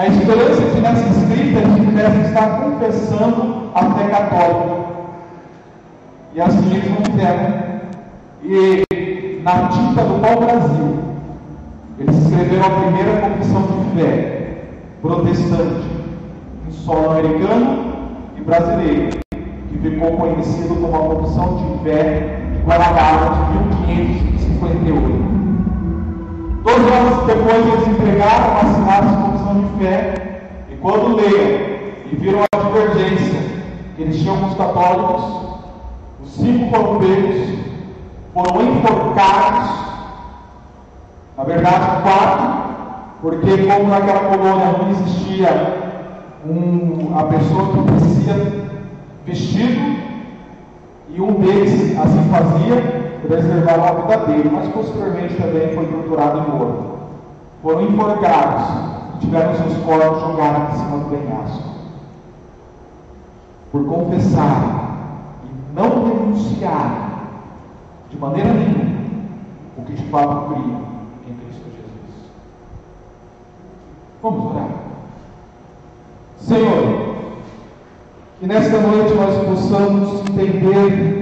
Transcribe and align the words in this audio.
na 0.00 0.06
esperança 0.06 0.62
que 0.62 0.80
nessa 0.80 1.06
escrita 1.10 1.58
a 1.58 1.62
gente 1.62 1.84
pudesse 1.84 2.20
estar 2.20 2.58
confessando 2.58 3.70
a 3.74 3.84
fé 3.90 4.08
católica. 4.08 4.80
E 6.34 6.40
assim 6.40 6.74
eles 6.74 6.90
não 6.90 7.04
fizeram. 7.04 7.52
E 8.42 9.42
na 9.42 9.68
tinta 9.68 10.02
do 10.02 10.18
pau-brasil, 10.22 10.98
eles 11.98 12.16
escreveram 12.16 12.64
a 12.64 12.80
primeira 12.80 13.20
confissão 13.20 13.62
de 13.62 14.00
fé 14.00 14.62
protestante, 15.02 15.86
em 16.66 16.72
solo 16.72 17.10
americano 17.10 17.92
e 18.38 18.40
brasileiro, 18.40 19.18
que 19.68 19.78
ficou 19.82 20.12
conhecido 20.12 20.80
como 20.80 20.96
a 20.96 21.14
confissão 21.14 21.56
de 21.58 21.84
fé 21.84 22.38
de 22.54 22.62
Guanabara 22.62 23.32
de 23.52 23.94
1558. 23.94 25.39
Dois 26.62 26.76
anos 26.76 27.26
depois 27.26 27.66
eles 27.66 27.88
entregaram, 27.88 28.56
assinaram 28.58 29.08
a 29.08 29.22
confissão 29.22 29.60
de 29.62 29.82
fé, 29.82 30.42
e 30.70 30.76
quando 30.76 31.16
leram 31.16 31.70
e 32.12 32.16
viram 32.16 32.40
a 32.42 32.62
divergência 32.62 33.40
que 33.96 34.02
eles 34.02 34.20
tinham 34.20 34.36
com 34.36 34.46
os 34.46 34.54
católicos, 34.56 35.24
os 36.22 36.32
cinco 36.34 36.98
pegos, 36.98 37.60
foram 38.34 38.62
enforcados, 38.62 39.70
na 41.38 41.44
verdade 41.44 42.02
quatro, 42.02 42.74
porque 43.22 43.56
como 43.66 43.88
naquela 43.88 44.28
colônia 44.28 44.76
não 44.78 44.90
existia 44.90 45.90
um, 46.46 47.18
a 47.18 47.24
pessoa 47.24 47.72
que 47.72 47.90
precisa 47.90 48.64
vestido, 49.24 49.98
e 51.08 51.20
um 51.20 51.32
deles 51.40 51.98
assim 51.98 52.28
fazia, 52.30 52.99
preservaram 53.26 53.84
a 53.84 53.92
vida 53.92 54.16
dele, 54.26 54.50
mas 54.52 54.68
posteriormente 54.68 55.34
também 55.34 55.74
foi 55.74 55.86
torturado 55.86 56.38
e 56.38 56.50
morto. 56.50 56.90
Foram 57.62 57.82
enforcados 57.82 58.68
e 59.16 59.18
tiveram 59.20 59.54
seus 59.56 59.76
corpos 59.84 60.20
jogados 60.20 60.74
em 60.74 60.78
cima 60.78 60.98
do 60.98 61.10
penhasco. 61.10 61.70
Por 63.72 63.84
confessar 63.86 65.04
e 65.44 65.78
não 65.78 66.08
denunciar 66.08 67.10
de 68.10 68.18
maneira 68.18 68.52
nenhuma 68.52 68.90
o 69.78 69.82
que 69.82 69.94
de 69.94 70.02
fato 70.04 70.52
cria 70.52 70.76
em 71.28 71.34
Cristo 71.34 71.64
Jesus. 71.64 72.30
Vamos 74.22 74.52
orar. 74.52 74.68
Senhor, 76.38 77.14
que 78.40 78.46
nesta 78.46 78.80
noite 78.80 79.14
nós 79.14 79.46
possamos 79.46 80.20
entender 80.22 81.19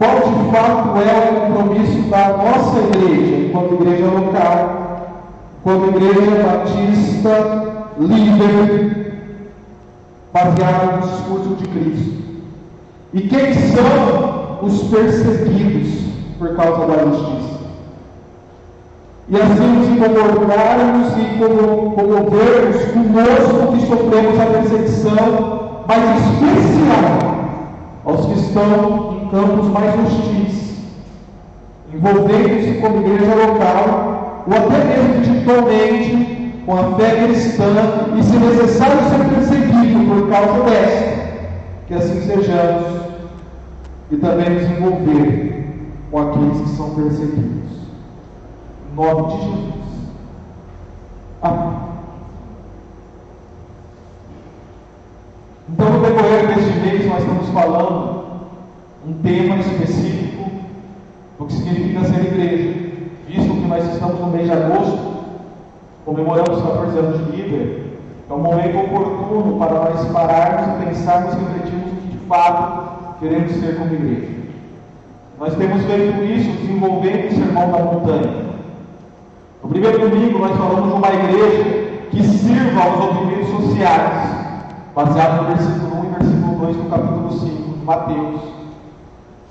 qual 0.00 0.16
de 0.16 0.50
fato 0.50 0.96
é 0.98 1.30
o 1.30 1.52
compromisso 1.52 2.08
da 2.08 2.28
nossa 2.38 2.78
igreja, 2.78 3.48
enquanto 3.48 3.74
igreja 3.74 4.06
local, 4.06 5.10
enquanto 5.60 5.88
igreja 5.94 6.42
batista, 6.42 7.84
líder, 7.98 9.24
baseada 10.32 10.96
no 10.96 11.02
discurso 11.06 11.54
de 11.56 11.68
Cristo. 11.68 12.22
E 13.12 13.20
quem 13.28 13.52
são 13.52 14.60
os 14.62 14.84
perseguidos 14.84 16.14
por 16.38 16.56
causa 16.56 16.86
da 16.86 17.04
justiça? 17.04 17.60
E 19.28 19.36
assim 19.36 19.66
nos 19.66 19.86
incomodarmos 19.86 21.12
e 21.18 21.24
comovermos 21.94 22.84
conosco 22.86 23.72
que 23.76 23.86
sofremos 23.86 24.40
a 24.40 24.46
perseguição 24.46 25.84
mais 25.86 26.20
especial 26.20 27.40
aos 28.06 28.26
que 28.26 28.40
estão 28.40 29.09
campos 29.30 29.68
mais 29.68 29.94
hostis, 29.98 30.76
envolvendo-se 31.92 32.80
como 32.80 33.00
igreja 33.00 33.34
local, 33.34 34.44
ou 34.46 34.56
até 34.56 34.84
mesmo 34.84 35.16
individualmente, 35.16 36.62
com 36.66 36.78
a 36.78 36.96
fé 36.96 37.24
cristã, 37.24 37.64
e 38.16 38.22
se 38.22 38.36
necessário 38.36 38.98
ser 39.08 39.34
perseguido 39.34 40.04
por 40.06 40.30
causa 40.30 40.64
desta, 40.64 41.20
que 41.86 41.94
assim 41.94 42.20
sejamos, 42.22 43.00
e 44.10 44.16
também 44.16 44.50
nos 44.50 44.64
envolver 44.64 45.50
com 46.10 46.18
aqueles 46.18 46.60
que 46.60 46.68
são 46.76 46.90
perseguidos. 46.90 47.70
Em 48.90 48.96
nome 48.96 49.28
de 49.28 49.42
Jesus. 49.42 49.74
Amém. 51.42 51.90
Então, 55.72 55.90
no 55.90 56.00
decorrer 56.00 56.46
deste 56.48 56.80
mês, 56.80 57.06
nós 57.06 57.20
estamos 57.20 57.48
falando 57.50 58.19
um 59.10 59.22
tema 59.22 59.56
específico 59.56 60.48
do 61.36 61.46
que 61.46 61.52
significa 61.54 62.04
ser 62.04 62.20
igreja, 62.20 62.78
visto 63.26 63.54
que 63.54 63.66
nós 63.66 63.84
estamos 63.92 64.20
no 64.20 64.28
mês 64.28 64.46
de 64.46 64.52
agosto, 64.52 65.24
comemoramos 66.04 66.62
14 66.62 66.98
anos 66.98 67.26
de 67.26 67.36
líder, 67.36 67.98
é 68.28 68.32
um 68.32 68.38
momento 68.38 68.78
oportuno 68.78 69.58
para 69.58 69.74
nós 69.74 70.06
pararmos 70.12 70.80
e 70.80 70.86
pensarmos 70.86 71.34
e 71.34 71.38
refletirmos 71.38 71.92
o 71.92 71.96
que 71.96 72.08
de 72.08 72.18
fato 72.26 73.18
queremos 73.18 73.50
ser 73.52 73.76
como 73.78 73.94
igreja. 73.94 74.28
Nós 75.40 75.56
temos 75.56 75.82
feito 75.84 76.22
isso 76.22 76.50
desenvolvendo 76.60 77.28
o 77.28 77.34
sermão 77.34 77.70
da 77.72 77.78
montanha. 77.78 78.50
No 79.62 79.68
primeiro 79.70 80.08
domingo, 80.08 80.38
nós 80.38 80.56
falamos 80.56 80.88
de 80.88 80.94
uma 80.94 81.08
igreja 81.08 81.64
que 82.10 82.22
sirva 82.22 82.82
aos 82.82 83.14
movimentos 83.14 83.48
sociais 83.48 84.30
baseado 84.94 85.42
no 85.42 85.48
versículo 85.48 86.00
1 86.00 86.04
e 86.04 86.18
versículo 86.18 86.66
2 86.66 86.76
do 86.76 86.90
capítulo 86.90 87.32
5 87.32 87.78
de 87.78 87.84
Mateus. 87.84 88.59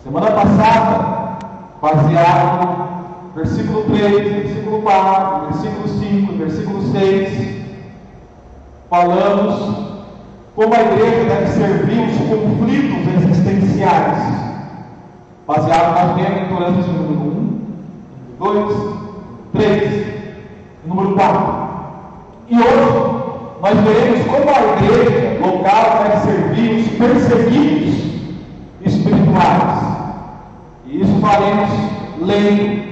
Semana 0.01 0.31
passada, 0.31 1.39
baseado 1.81 2.67
no 2.67 3.33
versículo 3.35 3.83
3, 3.83 4.45
versículo 4.45 4.81
4, 4.81 5.47
versículo 5.47 5.87
5, 5.89 6.33
versículo 6.37 6.81
6, 6.93 7.65
falamos 8.89 9.75
como 10.55 10.73
a 10.73 10.79
igreja 10.79 11.25
deve 11.25 11.47
servir 11.47 11.99
os 11.99 12.17
conflitos 12.29 13.13
existenciais, 13.13 14.23
baseado 15.45 15.93
nas 15.93 16.15
bem-aventuranças 16.15 16.85
do 16.85 16.93
número 16.93 17.37
1, 18.39 18.39
2, 18.39 18.75
3 19.51 20.07
e 20.85 20.87
número 20.87 21.13
4. 21.15 21.53
E 22.47 22.57
hoje 22.57 23.19
nós 23.61 23.77
veremos 23.81 24.25
como 24.27 24.49
a 24.49 24.77
igreja 24.77 25.45
local 25.45 26.03
deve 26.03 26.17
servir 26.21 26.71
os 26.79 26.87
perseguidos 26.97 28.08
espirituais. 29.39 29.89
E 30.85 31.01
isso 31.01 31.19
faremos 31.19 31.69
lendo 32.21 32.89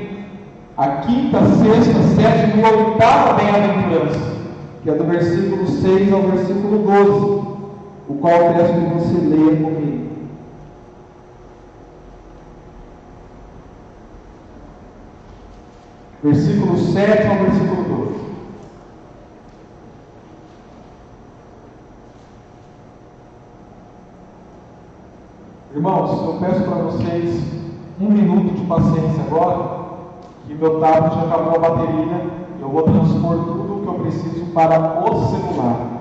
a 0.77 0.87
quinta, 0.97 1.39
sexta, 1.39 2.01
sétima 2.15 2.67
e 2.67 2.75
oitava 2.75 3.33
bem-aventurança, 3.33 4.37
que 4.83 4.89
é 4.89 4.93
do 4.93 5.03
versículo 5.05 5.67
6 5.67 6.13
ao 6.13 6.21
versículo 6.21 6.77
12, 6.79 7.47
o 8.09 8.13
qual 8.21 8.53
peço 8.53 8.73
que 8.73 8.93
você 8.93 9.17
leia 9.17 9.55
comigo. 9.57 10.07
Versículo 16.23 16.77
7 16.77 17.27
ao 17.27 17.35
versículo 17.37 17.83
12. 17.83 18.26
Irmãos, 25.77 26.09
eu 26.25 26.37
peço 26.39 26.63
para 26.63 26.75
vocês 26.85 27.39
um 28.01 28.09
minuto 28.09 28.55
de 28.55 28.65
paciência 28.65 29.23
agora, 29.27 29.63
que 30.47 30.55
meu 30.55 30.79
tablet 30.79 31.13
acabou 31.19 31.55
a 31.55 31.59
bateria, 31.59 32.25
eu 32.59 32.67
vou 32.67 32.81
transpor 32.81 33.37
tudo 33.45 33.75
o 33.75 33.81
que 33.83 33.87
eu 33.87 33.93
preciso 33.93 34.45
para 34.55 35.03
o 35.03 35.25
celular. 35.27 35.96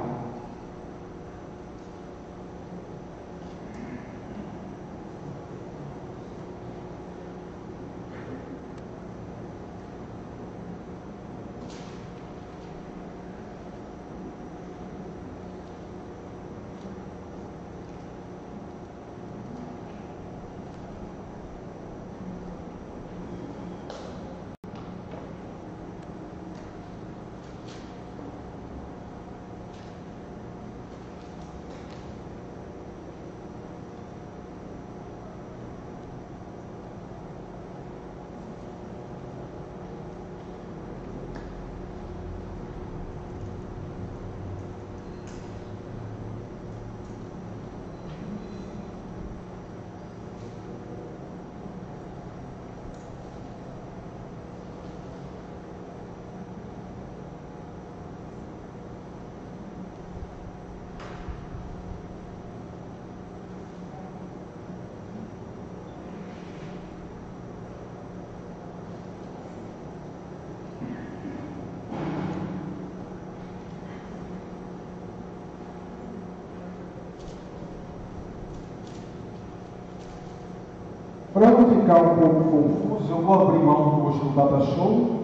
Para 81.36 81.50
não 81.50 81.68
ficar 81.68 82.00
um 82.00 82.16
pouco 82.16 82.44
confuso, 82.44 83.12
eu 83.12 83.20
vou 83.20 83.34
abrir 83.34 83.58
mão 83.58 84.10
do 84.10 84.34
data 84.34 84.64
show. 84.72 85.20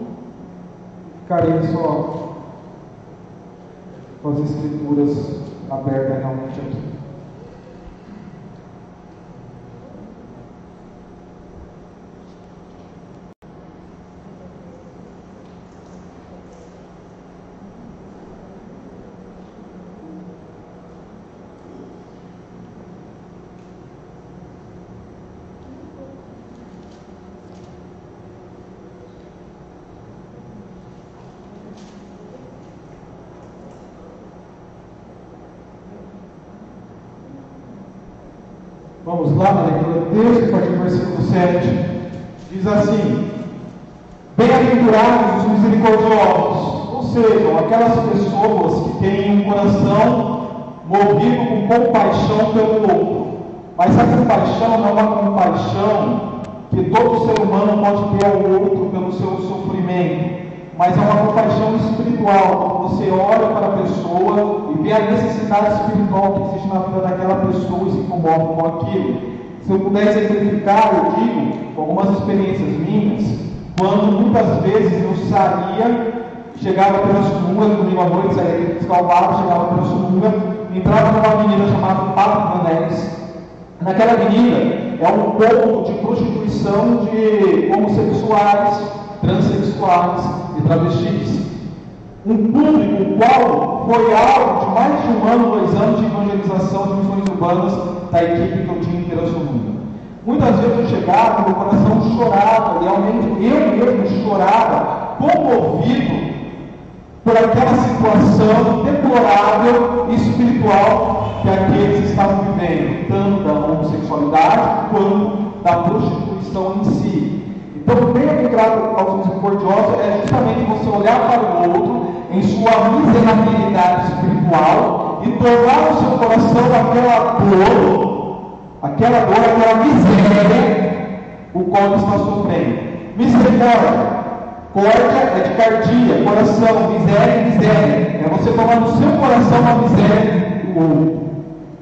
Ficarei 1.22 1.62
só 1.72 2.34
com 4.22 4.28
as 4.28 4.38
escrituras 4.40 5.40
abertas 5.70 6.18
realmente 6.18 6.60
aqui. 6.60 6.91
Vamos 39.04 39.36
lá 39.36 39.52
na 39.52 39.62
leitura 39.62 40.00
do 40.00 40.10
texto, 40.14 40.48
a 40.48 40.52
partir 40.52 40.72
do 40.74 40.82
versículo 40.82 41.22
7. 41.22 41.68
Diz 42.52 42.66
assim: 42.68 43.30
Bem-aventurados 44.36 45.44
os 45.44 45.50
misericordiosos, 45.58 46.94
ou 46.94 47.02
seja, 47.02 47.58
aquelas 47.58 47.98
pessoas 48.10 48.84
que 48.84 48.98
têm 49.00 49.40
um 49.40 49.50
coração 49.50 50.46
movido 50.86 51.46
com 51.46 51.66
compaixão 51.66 52.52
pelo 52.52 52.82
outro. 52.82 53.38
Mas 53.76 53.98
essa 53.98 54.16
compaixão 54.16 54.78
não 54.78 54.88
é 54.88 54.92
uma 54.92 55.16
compaixão 55.16 56.20
que 56.70 56.84
todo 56.84 57.26
ser 57.26 57.42
humano 57.42 57.82
pode 57.82 58.18
ter 58.18 58.26
ao 58.26 58.52
outro 58.52 58.86
pelo 58.86 59.12
seu 59.14 59.48
sofrimento 59.48 60.41
mas 60.82 60.98
é 60.98 61.00
uma 61.00 61.26
compaixão 61.26 61.76
espiritual. 61.76 62.88
Você 62.88 63.08
olha 63.08 63.54
para 63.54 63.66
a 63.68 63.82
pessoa 63.82 64.72
e 64.74 64.82
vê 64.82 64.92
a 64.92 65.10
necessidade 65.12 65.74
espiritual 65.74 66.32
que 66.32 66.42
existe 66.48 66.74
na 66.74 66.80
vida 66.80 67.00
daquela 67.02 67.36
pessoa 67.36 67.86
e 67.86 67.92
se 67.92 67.98
comove 67.98 68.56
com 68.56 68.66
aquilo. 68.66 69.20
Se 69.60 69.70
eu 69.70 69.78
pudesse 69.78 70.18
exemplificar, 70.18 70.90
eu 70.92 71.22
digo, 71.22 71.72
com 71.76 71.82
algumas 71.82 72.18
experiências 72.18 72.68
minhas, 72.80 73.38
quando 73.78 74.22
muitas 74.22 74.56
vezes 74.62 75.04
eu 75.04 75.14
saía, 75.30 76.32
chegava 76.60 76.98
pela 76.98 77.22
Sununga, 77.22 77.76
domingo 77.76 78.00
à 78.00 78.06
noite, 78.06 78.34
saía 78.34 78.74
de 78.80 78.84
Calvário, 78.84 79.38
chegava 79.38 79.64
pela 79.66 79.84
Sununga, 79.84 80.34
entrava 80.74 81.12
numa 81.12 81.42
avenida 81.42 81.70
chamada 81.70 82.12
Pato 82.12 82.58
Manéis. 82.58 83.20
Naquela 83.80 84.14
avenida 84.14 84.56
é 85.00 85.08
um 85.08 85.30
ponto 85.30 85.92
de 85.92 85.98
prostituição 86.00 87.04
de 87.04 87.70
homossexuais, 87.72 88.82
transexuais 89.20 90.41
travestis. 90.64 91.42
Um 92.24 92.36
público 92.52 93.18
qual 93.18 93.86
foi 93.86 94.14
alvo 94.14 94.60
de 94.60 94.74
mais 94.74 95.02
de 95.02 95.08
um 95.08 95.28
ano, 95.28 95.50
dois 95.58 95.74
anos 95.74 96.00
de 96.00 96.06
evangelização 96.06 96.86
de 96.86 96.94
missões 96.94 97.28
urbanas 97.28 97.72
da 98.12 98.22
equipe 98.22 98.64
que 98.64 98.68
eu 98.68 98.80
tinha 98.80 99.00
em 99.00 99.04
Pirassununga. 99.04 99.82
Muitas 100.24 100.56
vezes 100.56 100.78
eu 100.78 100.88
chegava, 100.88 101.42
meu 101.42 101.54
coração 101.54 102.16
chorava, 102.16 102.80
realmente 102.80 103.26
eu 103.44 103.76
mesmo 103.76 104.22
chorava, 104.24 105.16
comovido 105.18 106.32
por 107.24 107.36
aquela 107.36 107.74
situação 107.76 108.84
deplorável 108.84 110.06
e 110.10 110.14
espiritual 110.14 111.40
que 111.42 111.48
aqueles 111.48 112.10
estavam 112.10 112.44
vivendo, 112.52 113.08
tanto 113.08 113.44
da 113.44 113.52
homossexualidade 113.52 114.90
quanto 114.90 115.62
da 115.64 115.76
prostituição 115.78 116.76
em 116.80 116.84
si. 116.84 117.41
Então, 117.84 118.12
bem-aventurado 118.12 118.96
aos 118.96 119.16
misericordiosos 119.16 119.98
é 119.98 120.20
justamente 120.20 120.64
você 120.66 120.88
olhar 120.88 121.18
para 121.18 121.40
o 121.40 121.68
outro 121.68 122.06
em 122.30 122.40
sua 122.40 122.90
miserabilidade 122.90 124.12
espiritual 124.12 125.20
e 125.24 125.32
tornar 125.32 125.90
o 125.90 125.98
seu 125.98 126.10
coração 126.16 126.64
aquela 126.80 127.40
dor, 127.40 128.58
aquela 128.82 129.20
dor, 129.26 129.36
aquela 129.36 129.84
miséria, 129.84 131.18
o 131.54 131.64
qual 131.64 131.84
ele 131.86 131.96
está 131.96 132.18
sofrendo. 132.18 132.78
Misericórdia. 133.16 134.22
Córdia 134.72 135.32
é 135.36 135.48
de 135.48 135.54
cardia, 135.56 136.24
coração, 136.24 136.90
miséria 136.92 137.42
miséria. 137.42 138.20
É 138.24 138.28
você 138.30 138.52
tomar 138.52 138.76
no 138.76 138.96
seu 138.96 139.10
coração 139.18 139.58
a 139.68 139.74
miséria 139.82 140.62
do 140.72 140.80
outro. 140.80 141.20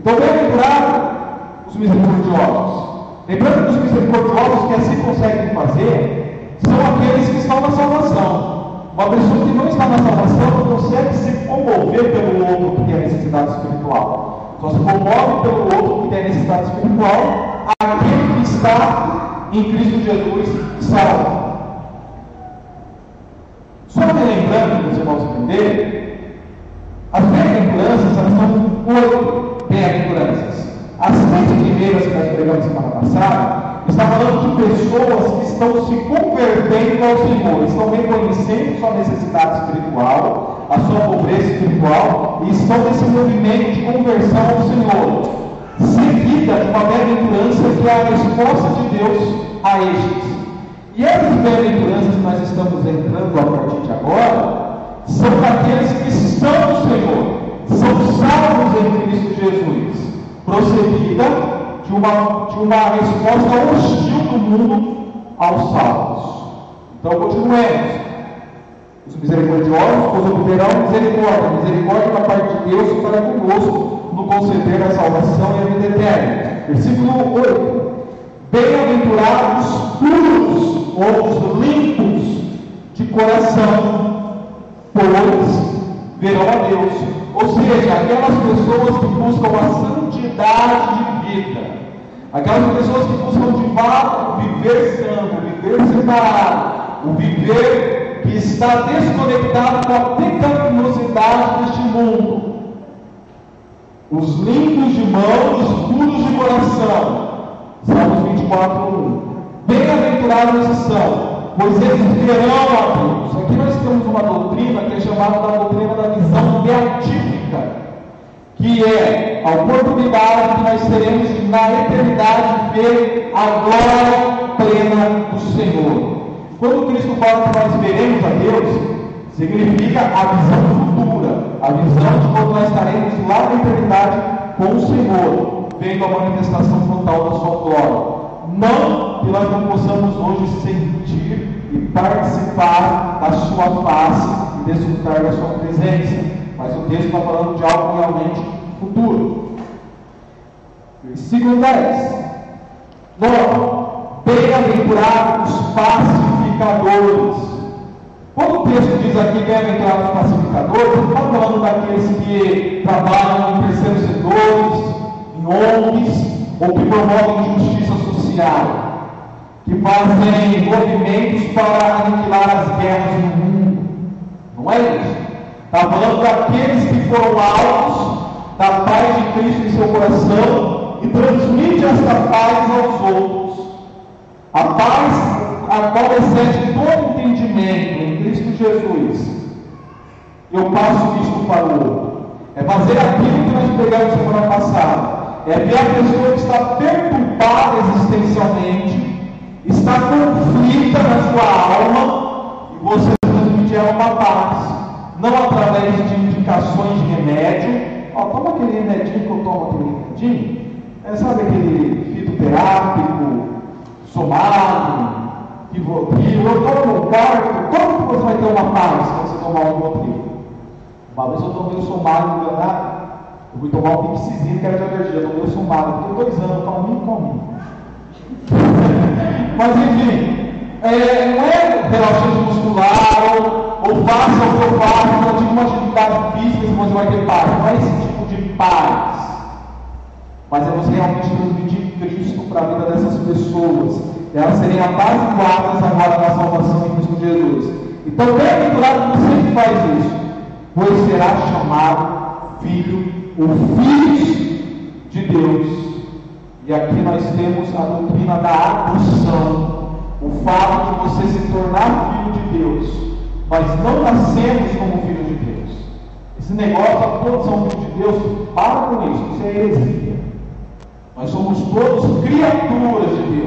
Então, 0.01 0.15
bem-aventurado 0.15 1.11
os 1.69 1.77
misericordiosos. 1.77 2.90
Lembrando 3.31 3.67
que 3.67 3.71
os 3.71 3.85
misericordiosos 3.85 4.67
que 4.67 4.75
assim 4.75 5.03
conseguem 5.03 5.51
fazer 5.55 6.57
são 6.65 6.75
aqueles 6.75 7.29
que 7.29 7.37
estão 7.37 7.61
na 7.61 7.71
salvação. 7.71 8.91
Uma 8.93 9.09
pessoa 9.09 9.47
que 9.47 9.53
não 9.53 9.69
está 9.69 9.87
na 9.87 9.99
salvação 9.99 10.51
não 10.51 10.77
consegue 10.77 11.15
se 11.15 11.31
comover 11.47 12.11
pelo 12.11 12.45
outro 12.45 12.71
que 12.73 12.85
tem 12.91 12.95
a 12.95 12.99
necessidade 12.99 13.51
espiritual. 13.53 14.57
Só 14.61 14.71
se 14.71 14.79
comove 14.79 15.49
pelo 15.49 15.63
outro 15.63 16.03
que 16.03 16.09
tem 16.09 16.19
a 16.19 16.29
necessidade 16.29 16.65
espiritual 16.65 17.67
aquele 17.81 18.35
que 18.35 18.51
está 18.51 19.49
em 19.53 19.63
Cristo 19.63 20.05
Jesus 20.05 20.49
salvo. 20.81 21.51
Só 23.87 24.01
me 24.01 24.25
lembrando, 24.25 24.91
você 24.91 25.05
possa 25.05 25.25
entender, 25.27 26.43
as 27.13 27.25
bem-aventuranças 27.27 28.13
são 28.13 28.93
oito 28.93 29.67
bem-aventuranças. 29.69 30.70
As 31.01 31.17
seis 31.17 31.51
primeiras 31.63 32.03
que 32.03 32.11
nós 32.11 32.29
pregamos 32.29 32.63
semana 32.63 32.91
passada, 32.91 33.81
está 33.89 34.05
falando 34.05 34.55
de 34.55 34.63
pessoas 34.63 35.33
que 35.33 35.47
estão 35.51 35.87
se 35.87 35.95
convertendo 36.05 37.03
ao 37.03 37.17
Senhor, 37.25 37.65
estão 37.65 37.91
reconhecendo 37.91 38.79
sua 38.79 38.91
necessidade 38.91 39.65
espiritual, 39.65 40.67
a 40.69 40.79
sua 40.79 41.01
pobreza 41.01 41.53
espiritual, 41.53 42.43
e 42.45 42.51
estão 42.51 42.85
nesse 42.85 43.05
movimento 43.07 43.73
de 43.73 43.81
conversão 43.81 44.43
ao 44.45 44.61
Senhor, 44.69 45.23
seguida 45.81 46.53
de 46.61 46.69
uma 46.69 46.85
bem-aventurança 46.85 47.63
que 47.81 47.89
é 47.89 47.93
a 47.93 48.05
resposta 48.05 48.69
de 48.69 48.99
Deus 48.99 49.47
a 49.65 49.79
estes. 49.79 50.31
E 50.97 51.05
essas 51.07 51.35
bem-aventuranças 51.37 52.15
que 52.15 52.21
nós 52.21 52.43
estamos 52.43 52.87
entrando 52.87 53.41
a 53.41 53.57
partir 53.57 53.81
de 53.87 53.93
agora, 53.93 55.03
são 55.07 55.31
daqueles 55.41 55.93
que 55.93 56.09
estão 56.11 56.53
no 56.69 56.77
Senhor, 56.83 57.41
são 57.69 57.97
salvos 58.21 58.85
em 58.85 59.01
Cristo 59.09 59.35
Jesus 59.41 60.10
procedida 60.51 61.25
de 61.87 61.93
uma, 61.95 62.47
de 62.51 62.59
uma 62.59 62.77
resposta 62.77 63.73
hostil 63.73 64.19
do 64.31 64.39
mundo 64.39 64.97
aos 65.39 65.73
salvos. 65.73 66.31
Então, 66.99 67.21
continuemos. 67.21 68.01
Os 69.07 69.17
misericordiosos 69.17 70.11
pois 70.13 70.27
obterão 70.27 70.83
misericórdia, 70.87 71.51
misericórdia 71.63 72.13
da 72.13 72.21
parte 72.21 72.57
de 72.59 72.71
Deus 72.71 73.01
para 73.01 73.23
conosco, 73.23 74.11
no 74.13 74.25
conceder 74.25 74.83
a 74.83 74.91
salvação 74.91 75.57
e 75.57 75.63
a 75.63 75.75
vida 75.75 75.97
eterna. 75.97 76.65
Versículo 76.69 77.35
8. 77.35 77.91
Bem-aventurados 78.53 79.67
puros, 79.99 80.61
ou 80.97 81.29
os 81.29 81.67
limpos 81.67 82.23
de 82.95 83.07
coração, 83.07 84.41
pois 84.93 85.71
verão 86.21 86.43
a 86.43 86.69
Deus. 86.69 86.93
Ou 87.35 87.49
seja, 87.55 87.93
aquelas 87.95 88.37
pessoas 88.43 88.99
que 88.99 89.07
buscam 89.07 89.49
a 89.57 89.90
santidade 90.11 90.99
de 90.99 91.43
vida, 91.43 91.61
aquelas 92.33 92.77
pessoas 92.77 93.07
que 93.07 93.13
buscam 93.13 93.63
de 93.63 93.75
fato 93.75 94.41
viver 94.41 94.97
santo, 94.97 95.37
viver 95.43 95.87
separado, 95.87 97.09
o 97.09 97.13
viver 97.15 98.21
que 98.23 98.37
está 98.37 98.83
desconectado 98.83 99.87
com 99.87 99.95
a 99.95 100.17
pecaminosidade 100.17 101.65
deste 101.65 101.81
mundo. 101.81 102.51
Os 104.11 104.41
limpos 104.41 104.95
de 104.95 105.07
mão, 105.07 105.55
os 105.61 105.95
puros 105.95 106.25
de 106.25 106.37
coração. 106.37 107.31
Salmos 107.85 108.29
24, 108.33 108.89
1. 108.89 109.23
Bem-aventurados 109.69 110.67
são 110.79 111.31
pois 111.57 111.77
eles 111.83 112.01
verão 112.25 112.67
a 112.73 112.97
Deus. 112.97 113.45
Aqui 113.45 113.53
nós 113.55 113.77
temos 113.77 114.07
uma 114.07 114.23
doutrina 114.23 114.81
que 114.83 114.97
é 114.97 115.01
chamada 115.01 115.39
da 115.41 115.59
doutrina 115.59 115.95
da 115.95 116.09
visão 116.09 116.63
beatífica, 116.63 117.77
que 118.57 118.85
é 118.85 119.30
a 119.45 119.63
oportunidade 119.63 120.57
que 120.57 120.63
nós 120.63 120.81
teremos 120.89 121.49
na 121.49 121.85
eternidade 121.85 122.75
ver 122.75 123.33
a 123.35 123.47
glória 123.61 124.41
plena 124.57 125.31
do 125.33 125.41
Senhor. 125.57 126.21
Quando 126.59 126.89
Cristo 126.89 127.17
fala 127.17 127.49
que 127.49 127.59
nós 127.59 127.81
veremos 127.81 128.25
a 128.25 128.29
Deus, 128.29 128.81
significa 129.37 130.01
a 130.01 130.35
visão 130.35 130.63
futura, 130.75 131.45
a 131.63 131.73
visão 131.73 132.19
de 132.21 132.29
quando 132.29 132.53
nós 132.53 132.69
estaremos 132.69 133.29
lá 133.29 133.49
na 133.49 133.55
eternidade 133.61 134.17
com 134.59 134.77
o 134.77 134.81
Senhor, 134.81 135.69
vendo 135.81 136.05
a 136.05 136.09
manifestação 136.09 136.81
total 136.81 137.31
da 137.31 137.39
sua 137.39 137.57
glória. 137.57 138.21
Não 138.59 139.21
que 139.21 139.31
nós 139.31 139.51
não 139.51 139.69
possamos 139.69 140.17
hoje 140.17 140.61
sentir 140.61 141.71
e 141.73 141.79
participar 141.95 143.21
da 143.21 143.33
sua 143.33 143.83
face 143.85 144.29
e 144.61 144.73
desfrutar 144.73 145.23
da 145.23 145.33
sua 145.33 145.49
presença. 145.61 146.41
Mas 146.59 146.77
o 146.77 146.81
texto 146.91 147.07
está 147.07 147.21
falando 147.21 147.57
de 147.57 147.65
algo 147.65 147.99
realmente 147.99 148.60
futuro. 148.91 149.51
Versículo 151.05 151.57
10. 151.57 152.15
Logo, 153.21 153.91
Bem-aventurados 154.25 155.55
os 155.55 155.67
pacificadores. 155.75 157.37
Quando 158.35 158.61
o 158.61 158.65
texto 158.65 158.99
diz 159.03 159.17
aqui 159.17 159.45
bem-aventurados 159.45 160.05
os 160.05 160.13
pacificadores, 160.13 160.93
ele 160.93 161.07
está 161.07 161.21
falando 161.21 161.63
daqueles 161.63 162.17
que 162.19 162.83
trabalham 162.85 163.57
em 163.57 163.63
terceiros 163.67 164.01
setores, 164.03 164.95
em 165.37 165.47
ONGs, 165.47 166.17
ou 166.61 166.69
que 166.69 166.85
promovem 166.85 167.59
justiça 167.59 167.95
social, 168.13 168.65
que 169.65 169.75
fazem 169.81 170.65
movimentos 170.65 171.53
para 171.55 172.05
aniquilar 172.05 172.51
as 172.59 172.83
guerras 172.83 173.15
no 173.15 173.37
mundo. 173.37 173.79
Não 174.59 174.71
é 174.71 174.79
isso? 174.79 175.17
Está 175.65 175.91
falando 175.91 176.23
daqueles 176.23 176.85
que 176.85 177.09
foram 177.09 177.39
alvos 177.41 178.10
da 178.61 178.81
paz 178.81 179.17
de 179.17 179.33
Cristo 179.33 179.63
em 179.67 179.73
seu 179.73 179.89
coração 179.89 180.99
e 181.01 181.09
transmite 181.09 181.83
esta 181.83 182.15
paz 182.29 182.71
aos 182.71 183.15
outros. 183.15 183.67
A 184.53 184.65
paz 184.65 185.41
a 185.71 185.91
qual 185.93 186.05
excede 186.13 186.75
todo 186.75 187.21
entendimento 187.21 188.03
em 188.03 188.17
Cristo 188.19 188.59
Jesus. 188.59 189.31
Eu 190.53 190.71
passo 190.73 191.17
isto 191.23 191.47
para 191.47 191.65
o 191.65 191.73
outro. 191.73 192.27
É 192.55 192.63
fazer 192.63 192.99
aquilo 192.99 193.45
que 193.45 193.51
nós 193.51 193.71
pregamos 193.77 194.13
semana 194.13 194.47
passada. 194.49 195.21
É 195.47 195.59
ver 195.61 195.79
a 195.79 195.95
pessoa 195.95 196.33
que 196.33 196.41
está 196.41 196.59
perturbada 196.77 197.79
existencialmente, 197.79 199.31
está 199.65 199.93
conflita 200.01 200.99
na 201.03 201.33
sua 201.33 201.49
alma, 201.77 202.73
e 202.75 202.85
você 202.85 203.11
transmite 203.23 203.75
ela 203.75 203.93
uma 203.93 204.17
paz. 204.17 204.69
Não 205.19 205.47
através 205.47 205.97
de 205.97 206.15
indicações 206.15 207.01
de 207.01 207.07
remédio. 207.15 207.90
Ó, 208.15 208.25
toma 208.27 208.51
aquele 208.51 208.73
remedinho 208.73 209.21
que 209.21 209.31
eu 209.31 209.45
tomo 209.45 209.67
aquele 209.67 209.91
remedinho. 209.91 210.71
É, 211.05 211.17
sabe 211.17 211.43
aquele 211.43 212.15
fitoterápico, 212.15 213.49
somado, 214.07 215.31
Rivotril, 215.73 216.43
eu 216.43 216.63
tomo 216.63 216.97
um 216.97 217.11
quarto, 217.11 217.71
como 217.71 218.09
que 218.09 218.17
você 218.17 218.25
vai 218.25 218.37
ter 218.37 218.47
uma 218.47 218.71
paz 218.73 219.07
se 219.07 219.13
você 219.13 219.45
tomar 219.45 219.61
um 219.61 219.75
Rivotril? 219.77 220.25
Uma 221.17 221.29
vez 221.29 221.43
eu 221.43 221.51
tomei 221.51 221.77
o 221.79 221.83
somado 221.83 222.43
enganado, 222.43 223.01
eu 223.55 223.61
fui 223.61 223.69
tomar 223.71 223.99
um 223.99 224.09
pixizino 224.09 224.59
que 224.59 224.67
era 224.67 224.79
de 224.79 224.85
alergia, 224.85 225.21
eu 225.21 225.31
tomei 225.31 225.45
o 225.45 225.51
somado, 225.51 226.09
fiquei 226.09 226.25
dois 226.25 226.51
anos, 226.51 226.65
calminho, 226.65 227.01
calminho. 227.07 227.51
Mas 229.57 229.77
enfim, 229.77 230.40
é, 230.83 231.35
não 231.37 231.45
é 231.45 231.89
relaxante 231.91 232.37
muscular 232.45 233.23
ou, 233.33 233.81
ou 233.89 234.07
faça 234.07 234.45
o 234.45 234.59
que 234.59 234.65
eu 234.65 234.79
faço, 234.79 235.07
não 235.07 235.39
digo 235.39 235.51
uma 235.51 235.63
atividade 235.63 236.39
física 236.39 236.67
que 236.67 236.73
você 236.73 236.95
vai 236.95 237.07
ter 237.07 237.27
paz, 237.27 237.59
não 237.59 237.69
é 237.69 237.75
esse 237.75 238.07
tipo 238.07 238.27
de 238.27 238.49
paz. 238.55 239.21
Mas 240.51 240.67
é 240.67 240.71
você 240.71 240.91
realmente 240.93 241.31
transmitir 241.31 241.93
Cristo 241.99 242.41
para 242.49 242.61
a 242.61 242.65
vida 242.65 242.91
dessas 242.91 243.19
pessoas 243.21 244.11
elas 244.35 244.59
serem 244.61 244.79
apaziguadas 244.81 245.83
agora 245.83 246.21
na 246.21 246.37
salvação 246.37 246.87
em 246.87 246.95
Cristo 246.95 247.17
Jesus. 247.21 247.75
Então, 248.07 248.27
bem-aventurado 248.37 249.19
você 249.19 249.43
que 249.43 249.55
faz 249.55 249.99
isso, 249.99 250.17
pois 250.75 251.07
será 251.07 251.37
chamado 251.49 252.61
filho 252.63 253.13
ou 253.37 253.49
filhos 253.77 254.39
de 255.11 255.21
Deus. 255.27 255.91
E 256.67 256.75
aqui 256.75 256.95
nós 256.95 257.25
temos 257.37 257.75
a 257.75 257.83
doutrina 257.83 258.39
da 258.39 258.87
adoção, 258.87 259.80
o 260.23 260.31
fato 260.45 260.95
de 260.95 261.09
você 261.09 261.39
se 261.39 261.53
tornar 261.53 262.25
filho 262.25 262.33
de 262.33 262.59
Deus, 262.59 263.17
mas 263.49 263.67
não 263.83 264.03
nascemos 264.03 264.73
como 264.79 265.03
filho 265.03 265.25
de 265.25 265.35
Deus. 265.35 265.71
Esse 266.39 266.53
negócio, 266.53 267.21
todos 267.25 267.45
são 267.47 267.71
filhos 267.71 267.87
de 267.87 267.93
Deus, 267.99 268.49
para 268.55 268.81
com 268.83 269.11
isso, 269.11 269.25
isso 269.33 269.43
é 269.45 269.49
heresia. 269.49 270.21
Nós 271.17 271.31
somos 271.31 271.59
todos 271.73 272.25
criaturas 272.25 273.11
de 273.17 273.23
Deus. 273.23 273.41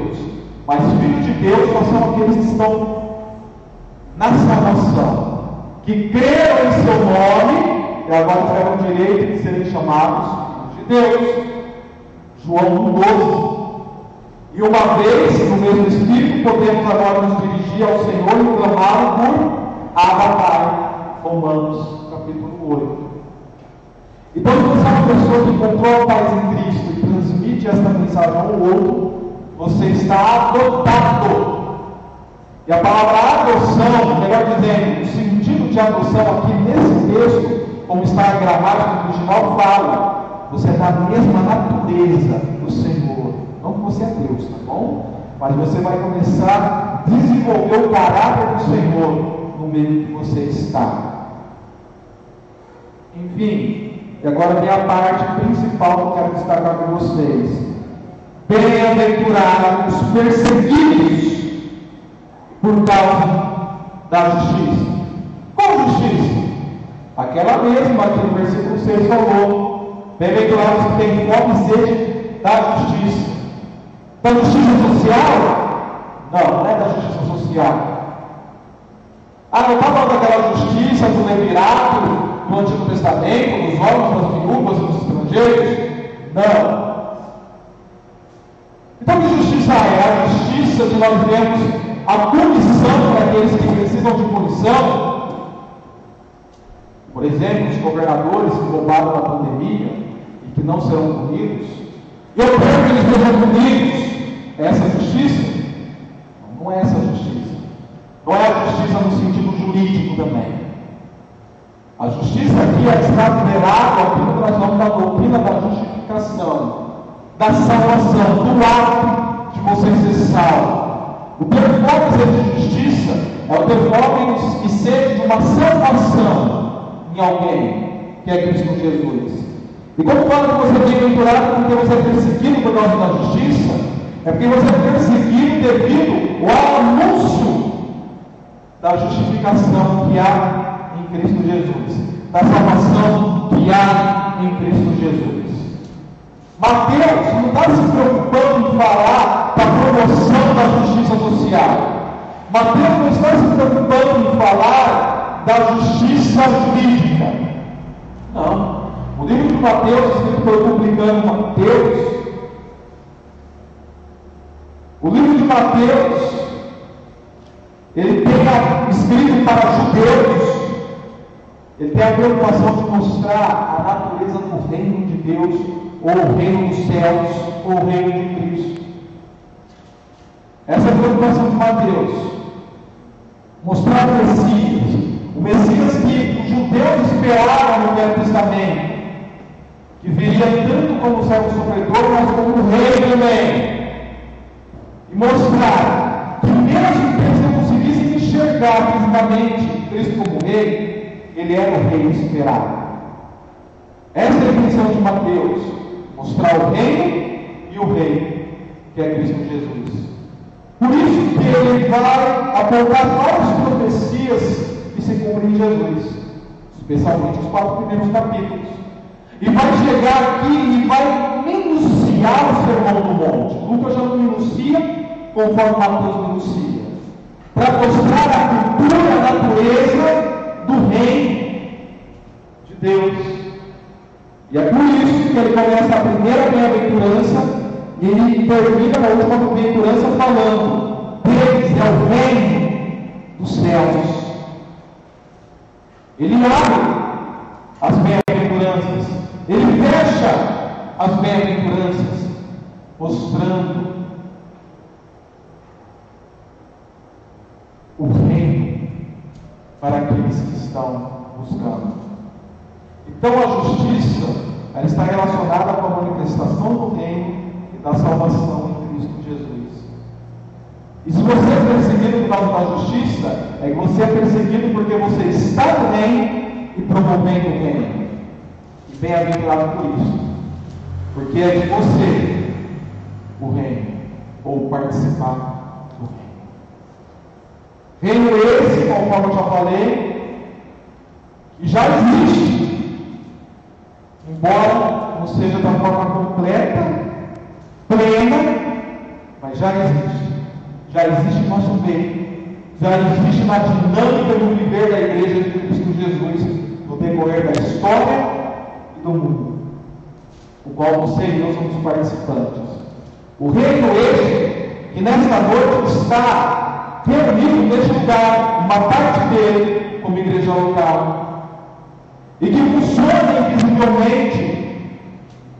Mas 0.66 0.80
filhos 1.00 1.26
de 1.26 1.32
Deus 1.34 1.72
só 1.72 1.82
são 1.84 2.14
aqueles 2.14 2.36
que 2.36 2.52
estão 2.52 3.04
na 4.16 4.32
salvação, 4.32 5.48
que 5.82 6.08
creram 6.08 6.68
em 6.68 6.72
seu 6.72 6.94
nome 7.04 7.74
e 8.08 8.14
agora 8.14 8.42
terão 8.42 8.74
o 8.74 8.94
direito 8.94 9.32
de 9.32 9.42
serem 9.42 9.70
chamados 9.70 10.76
de 10.76 10.84
Deus. 10.84 11.44
João 12.44 12.94
1,12. 12.94 13.53
E 14.56 14.62
uma 14.62 15.02
vez, 15.02 15.50
no 15.50 15.56
mesmo 15.56 15.88
Espírito, 15.88 16.48
podemos 16.48 16.88
agora 16.88 17.22
nos 17.22 17.42
dirigir 17.42 17.82
ao 17.82 18.04
Senhor 18.04 18.28
e 18.40 18.56
clamá-lo 18.56 19.16
por 19.16 19.34
Abba 19.96 20.36
Pai. 20.36 20.84
Romanos 21.24 21.88
capítulo 22.08 22.60
8. 22.62 23.04
Então, 24.36 24.52
se 24.52 24.60
você 24.60 24.86
é 24.86 24.90
uma 24.90 25.06
pessoa 25.08 25.44
que 25.44 25.50
encontrou 25.50 26.02
a 26.02 26.06
paz 26.06 26.32
em 26.32 26.54
Cristo 26.54 26.86
e 26.92 27.00
transmite 27.00 27.66
esta 27.66 27.88
mensagem 27.88 28.40
ao 28.40 28.52
outro, 28.60 29.32
você 29.58 29.86
está 29.86 30.50
adotado. 30.50 31.64
E 32.68 32.72
a 32.72 32.78
palavra 32.78 33.40
adoção, 33.40 34.20
melhor 34.20 34.44
dizendo, 34.54 35.02
o 35.02 35.06
sentido 35.06 35.72
de 35.72 35.80
adoção 35.80 36.38
aqui 36.38 36.52
nesse 36.52 37.12
texto, 37.12 37.86
como 37.88 38.04
está 38.04 38.22
a 38.22 38.32
gramática 38.34 39.08
original, 39.08 39.58
fala: 39.58 40.48
você 40.52 40.68
é 40.68 40.72
da 40.74 40.92
mesma 40.92 41.40
natureza 41.42 42.40
do 42.62 42.70
Senhor. 42.70 43.13
Não 43.64 43.72
que 43.72 43.80
você 43.80 44.02
é 44.02 44.06
Deus, 44.06 44.44
tá 44.44 44.56
bom? 44.66 45.22
Mas 45.40 45.54
você 45.56 45.80
vai 45.80 45.98
começar 45.98 47.02
a 47.06 47.10
desenvolver 47.10 47.86
o 47.86 47.90
caráter 47.90 48.56
do 48.56 48.62
Senhor 48.64 49.56
no 49.58 49.68
meio 49.68 50.06
que 50.06 50.12
você 50.12 50.40
está. 50.40 51.14
Enfim, 53.16 54.18
e 54.22 54.28
agora 54.28 54.60
vem 54.60 54.68
a 54.68 54.84
parte 54.84 55.40
principal 55.40 55.96
que 55.96 56.02
eu 56.02 56.12
quero 56.12 56.34
destacar 56.34 56.74
com 56.74 56.94
vocês. 56.96 57.64
Bem-aventurados 58.50 59.94
os 59.94 60.08
perseguidos 60.08 61.64
por 62.60 62.84
causa 62.84 63.78
da 64.10 64.28
justiça. 64.28 64.84
Qual 65.56 65.88
justiça? 65.88 66.44
Aquela 67.16 67.62
mesma 67.62 68.08
que 68.08 68.26
no 68.26 68.34
versículo 68.34 68.78
6 68.78 69.08
falou. 69.08 70.16
Bem-aventurados 70.18 70.84
que 70.84 70.98
têm 70.98 71.26
fome 71.26 71.54
e 71.54 71.66
sede 71.66 72.40
da 72.42 72.76
justiça. 72.76 73.33
Da 74.24 74.30
justiça 74.30 74.70
social? 74.88 75.28
Não, 76.32 76.56
não 76.56 76.66
é 76.66 76.78
da 76.78 76.88
justiça 76.88 77.24
social. 77.26 77.74
Ah, 79.52 79.62
não 79.68 79.74
está 79.74 79.92
falando 79.92 80.18
daquela 80.18 80.56
justiça 80.56 81.08
do 81.08 81.26
levirato 81.26 82.00
do 82.48 82.58
Antigo 82.58 82.86
Testamento, 82.86 83.70
dos 83.70 83.80
homens, 83.80 84.22
das 84.22 84.32
viúvas, 84.32 84.78
dos 84.78 84.96
estrangeiros? 84.96 85.78
Não. 86.32 86.84
Então, 89.02 89.20
que 89.20 89.28
justiça 89.36 89.74
é? 89.74 90.22
A 90.22 90.26
justiça 90.26 90.86
que 90.86 90.94
nós 90.94 91.20
vemos 91.26 91.60
a 92.06 92.18
punição 92.28 93.12
para 93.12 93.26
aqueles 93.26 93.50
que 93.50 93.76
precisam 93.76 94.16
de 94.16 94.24
punição. 94.24 95.28
Por 97.12 97.24
exemplo, 97.24 97.70
os 97.72 97.76
governadores 97.76 98.54
que 98.54 98.70
roubaram 98.70 99.16
na 99.16 99.20
pandemia 99.20 99.92
e 100.46 100.50
que 100.54 100.62
não 100.62 100.80
serão 100.80 101.26
punidos. 101.26 101.66
Eu 102.34 102.46
quero 102.46 102.84
que 102.84 102.90
eles 102.90 103.04
sejam 103.12 103.40
punidos. 103.40 104.03
É 104.58 104.66
essa 104.66 104.88
justiça? 104.88 105.52
Não, 106.60 106.72
é 106.72 106.80
essa 106.80 106.94
justiça. 106.94 107.54
Não 108.26 108.36
é 108.36 108.46
a 108.46 108.64
justiça 108.66 108.98
no 109.00 109.10
sentido 109.12 109.58
jurídico 109.58 110.16
também. 110.16 110.54
A 111.98 112.08
justiça 112.08 112.54
aqui 112.54 112.88
é 112.88 113.00
está 113.00 113.26
atrelada 113.26 114.02
àquilo 114.02 114.32
que 114.34 114.40
nós 114.40 114.50
chamamos 114.50 114.78
da 114.78 114.88
doutrina 114.88 115.38
da 115.38 115.60
justificação 115.60 116.84
da 117.38 117.52
salvação, 117.52 118.44
do 118.44 118.64
ato 118.64 119.52
de 119.54 119.60
você 119.60 119.90
ser 120.06 120.32
salvo. 120.32 120.84
O 121.40 121.44
performance 121.46 122.18
de 122.18 122.60
justiça 122.60 123.12
é 123.48 123.52
o 123.52 123.66
performance 123.66 124.58
que 124.58 124.68
seja 124.68 125.14
de 125.14 125.20
uma 125.22 125.40
salvação 125.40 126.74
em 127.14 127.20
alguém, 127.20 128.16
que 128.24 128.30
é 128.30 128.46
Cristo 128.46 128.76
Jesus. 128.76 129.44
E 129.98 130.02
quando 130.02 130.28
fala 130.28 130.48
que 130.48 130.66
você 130.66 130.76
é 130.76 130.86
bem-aventurado 130.86 131.56
porque 131.56 131.74
você 131.74 131.92
é 131.92 132.02
perseguido 132.02 132.62
por 132.62 132.74
causa 132.74 132.96
da 132.96 133.06
justiça, 133.24 133.74
é 134.26 134.32
porque 134.32 134.46
você 134.46 134.66
é 134.66 134.90
perseguido 134.90 135.60
devido 135.60 136.46
ao 136.48 136.80
anúncio 136.80 137.74
da 138.80 138.96
justificação 138.96 140.08
que 140.10 140.18
há 140.18 140.90
em 140.98 141.04
Cristo 141.14 141.42
Jesus, 141.44 142.30
da 142.32 142.40
salvação 142.40 143.48
que 143.50 143.70
há 143.70 144.36
em 144.42 144.54
Cristo 144.56 145.00
Jesus. 145.00 145.34
Mateus 146.58 147.34
não 147.34 147.48
está 147.48 147.64
se 147.64 147.92
preocupando 147.92 148.68
em 148.68 148.78
falar 148.78 149.54
da 149.56 149.64
promoção 149.66 150.54
da 150.54 150.86
justiça 150.86 151.16
social. 151.16 151.94
Mateus 152.50 152.98
não 152.98 153.08
está 153.08 153.30
se 153.36 153.54
preocupando 153.54 154.28
em 154.28 154.38
falar 154.38 155.42
da 155.44 155.74
justiça 155.74 156.42
jurídica. 156.44 157.32
Não. 158.32 158.84
O 159.18 159.24
livro 159.26 159.48
de 159.48 159.54
Mateus, 159.54 160.16
escrito 160.16 160.40
pelo 160.42 160.68
publicano 160.70 161.26
Mateus, 161.26 162.14
o 165.04 165.10
de 165.36 165.44
Mateus, 165.44 166.34
ele 167.96 168.22
tem 168.22 168.34
escrito 168.90 169.44
para 169.44 169.72
judeus, 169.72 170.54
ele 171.78 171.90
tem 171.90 172.02
a 172.02 172.12
preocupação 172.12 172.76
de 172.76 172.90
mostrar 172.90 173.76
a 173.78 173.82
natureza 173.82 174.38
do 174.38 174.68
reino 174.68 175.06
de 175.06 175.14
Deus 175.18 175.84
ou 176.04 176.12
o 176.12 176.36
reino 176.36 176.68
dos 176.68 176.86
céus, 176.86 177.28
ou 177.64 177.72
o 177.72 177.86
reino 177.86 178.12
de 178.12 178.34
Cristo. 178.34 178.82
Essa 180.66 180.88
é 180.88 180.92
a 180.92 180.96
preocupação 180.96 181.50
de 181.50 181.56
Mateus. 181.56 182.34
Mostrar 183.64 184.08
o 184.08 184.14
Messias. 184.14 185.14
O 185.34 185.40
Messias 185.40 185.94
que 186.04 186.40
os 186.42 186.48
judeus 186.48 187.12
esperavam 187.12 187.86
no 187.86 187.94
Velho 187.94 188.14
Testamento. 188.20 188.94
Que 190.02 190.10
viria 190.10 190.46
tanto 190.46 191.00
como 191.00 191.24
servo 191.26 191.50
sofredor, 191.50 192.10
mas 192.10 192.30
como 192.32 192.50
o 192.50 192.70
rei 192.70 193.10
também. 193.10 193.73
Mostrar 195.14 196.40
que 196.40 196.48
mesmo 196.48 197.16
que 197.16 197.24
eles 197.24 197.40
não 197.40 197.52
conseguissem 197.60 198.16
enxergar 198.16 198.92
fisicamente 198.92 199.88
Cristo 199.88 200.28
como 200.28 200.44
rei, 200.44 201.32
ele 201.36 201.54
era 201.54 201.78
o 201.78 201.88
rei 201.88 202.10
esperado. 202.10 202.84
Essa 204.12 204.44
é 204.44 204.48
a 204.48 204.52
intenção 204.52 204.86
de 204.86 205.00
Mateus: 205.00 205.62
mostrar 206.16 206.58
o 206.58 206.74
reino 206.74 207.38
e 207.70 207.78
o 207.78 207.94
rei, 207.94 208.58
que 208.96 209.00
é 209.02 209.14
Cristo 209.14 209.36
Jesus. 209.48 210.04
Por 210.80 210.90
isso 210.90 211.38
que 211.38 211.46
ele 211.46 211.88
vai 211.88 212.60
apontar 212.60 213.06
várias 213.06 213.50
profecias 213.62 214.78
que 214.96 215.00
se 215.00 215.14
cumprem 215.14 215.52
em 215.52 215.56
Jesus, 215.56 216.12
especialmente 216.76 217.38
os 217.38 217.46
quatro 217.52 217.86
primeiros 217.86 218.10
capítulos. 218.10 218.66
E 219.40 219.48
vai 219.48 219.72
chegar 219.78 220.38
aqui 220.38 220.56
e 220.56 220.84
vai 220.88 221.42
minuciar 221.44 222.50
o 222.50 222.66
sermão 222.66 223.00
do 223.00 223.14
monte. 223.14 223.54
Lucas 223.70 223.94
já 223.94 224.02
não 224.02 224.16
minucia 224.16 224.93
conforme 225.34 225.78
Mateus 225.78 226.16
minucia. 226.16 226.84
Para 227.54 227.72
mostrar 227.72 228.30
a 228.30 228.48
cultura, 228.48 229.12
a 229.12 229.32
natureza 229.32 230.64
do 230.66 230.88
reino 230.88 231.44
de 232.66 232.74
Deus. 232.80 233.14
E 234.50 234.58
é 234.58 234.62
por 234.62 234.84
isso 234.84 235.30
que 235.30 235.38
ele 235.38 235.54
começa 235.54 235.94
a 235.94 236.00
primeira 236.00 236.50
bem-aventurança 236.50 237.64
e 238.00 238.06
ele 238.06 238.48
termina 238.48 238.98
na 238.98 239.08
última 239.08 239.54
bem-aventurança 239.54 240.06
falando: 240.18 241.18
Deus 241.24 241.70
é 241.78 241.90
o 241.90 242.08
reino 242.08 242.70
dos 243.38 243.54
céus. 243.56 244.24
Ele 246.18 246.34
abre 246.34 247.04
as 247.80 247.98
bem-aventuranças, 247.98 249.06
ele 249.48 249.82
fecha 249.82 250.94
as 250.98 251.14
bem-aventuranças, 251.16 252.30
mostrando 252.98 253.94
o 257.98 258.06
reino 258.12 258.88
para 259.80 259.96
aqueles 259.98 260.40
que 260.40 260.56
estão 260.56 261.23
buscando. 261.38 261.94
Então 263.08 263.32
a 263.32 263.62
justiça 263.62 264.54
ela 264.74 264.86
está 264.86 265.04
relacionada 265.04 265.72
com 265.74 265.86
a 265.86 266.02
manifestação 266.02 266.74
do 266.74 266.96
reino 266.96 267.52
e 267.74 267.78
da 267.78 267.94
salvação 267.94 268.70
em 268.70 268.98
Cristo 268.98 269.14
Jesus. 269.22 269.84
E 271.06 271.12
se 271.12 271.22
você 271.22 271.52
é 271.52 271.74
perseguido 271.74 272.22
por 272.22 272.36
causa 272.36 272.52
da 272.52 272.76
justiça, 272.76 273.28
é 273.62 273.70
que 273.70 273.74
você 273.76 274.02
é 274.02 274.06
perseguido 274.06 274.74
porque 274.74 274.96
você 274.96 275.24
está 275.28 275.78
no 275.78 275.96
reino 275.96 276.70
e 276.76 276.82
promovendo 276.82 277.48
o 277.48 277.58
reino. 277.62 278.08
E 278.92 278.96
bem-aventurado 278.96 279.76
por 279.76 280.00
isso. 280.00 280.24
Porque 281.14 281.38
é 281.38 281.60
de 281.60 281.68
você 281.68 282.52
o 283.40 283.50
reino, 283.52 283.86
ou 284.44 284.68
participar 284.68 285.88
do 286.00 286.08
reino. 288.02 288.30
Reino 288.32 288.36
esse, 288.36 288.86
conforme 288.86 289.26
eu 289.28 289.34
já 289.34 289.42
falei, 289.44 290.13
que 291.58 291.68
já 291.68 291.82
existe, 291.86 293.10
embora 294.28 295.18
não 295.20 295.26
seja 295.26 295.58
da 295.58 295.70
forma 295.72 296.06
completa, 296.06 297.04
plena, 297.88 298.36
mas 299.42 299.58
já 299.58 299.72
existe. 299.76 300.24
Já 300.92 301.08
existe 301.08 301.48
nosso 301.48 301.70
bem. 301.84 302.24
Já 302.80 302.98
existe 302.98 303.44
na 303.44 303.58
dinâmica 303.58 304.38
do 304.38 304.56
viver 304.56 304.90
da 304.90 305.00
igreja 305.00 305.42
de 305.42 305.50
Cristo 305.50 305.92
Jesus 305.92 306.64
no 306.88 306.96
decorrer 306.96 307.46
da 307.46 307.52
história 307.52 308.26
e 308.96 309.00
do 309.02 309.10
mundo, 309.10 309.58
o 310.66 310.70
qual 310.70 311.00
você 311.00 311.24
e 311.24 311.40
eu 311.40 311.54
somos 311.54 311.82
participantes. 311.82 312.62
O 313.40 313.50
reino 313.50 313.88
este, 313.92 314.92
que 314.94 315.00
nesta 315.00 315.40
noite 315.40 315.92
está 315.92 317.02
reunido 317.06 317.74
neste 317.74 317.92
lugar, 317.92 318.64
uma 318.64 318.80
parte 318.88 319.20
dele, 319.28 320.00
como 320.02 320.18
igreja 320.18 320.52
local, 320.52 321.23
e 322.44 322.50
que 322.50 322.58
funciona 322.58 323.50
invisivelmente 323.52 324.54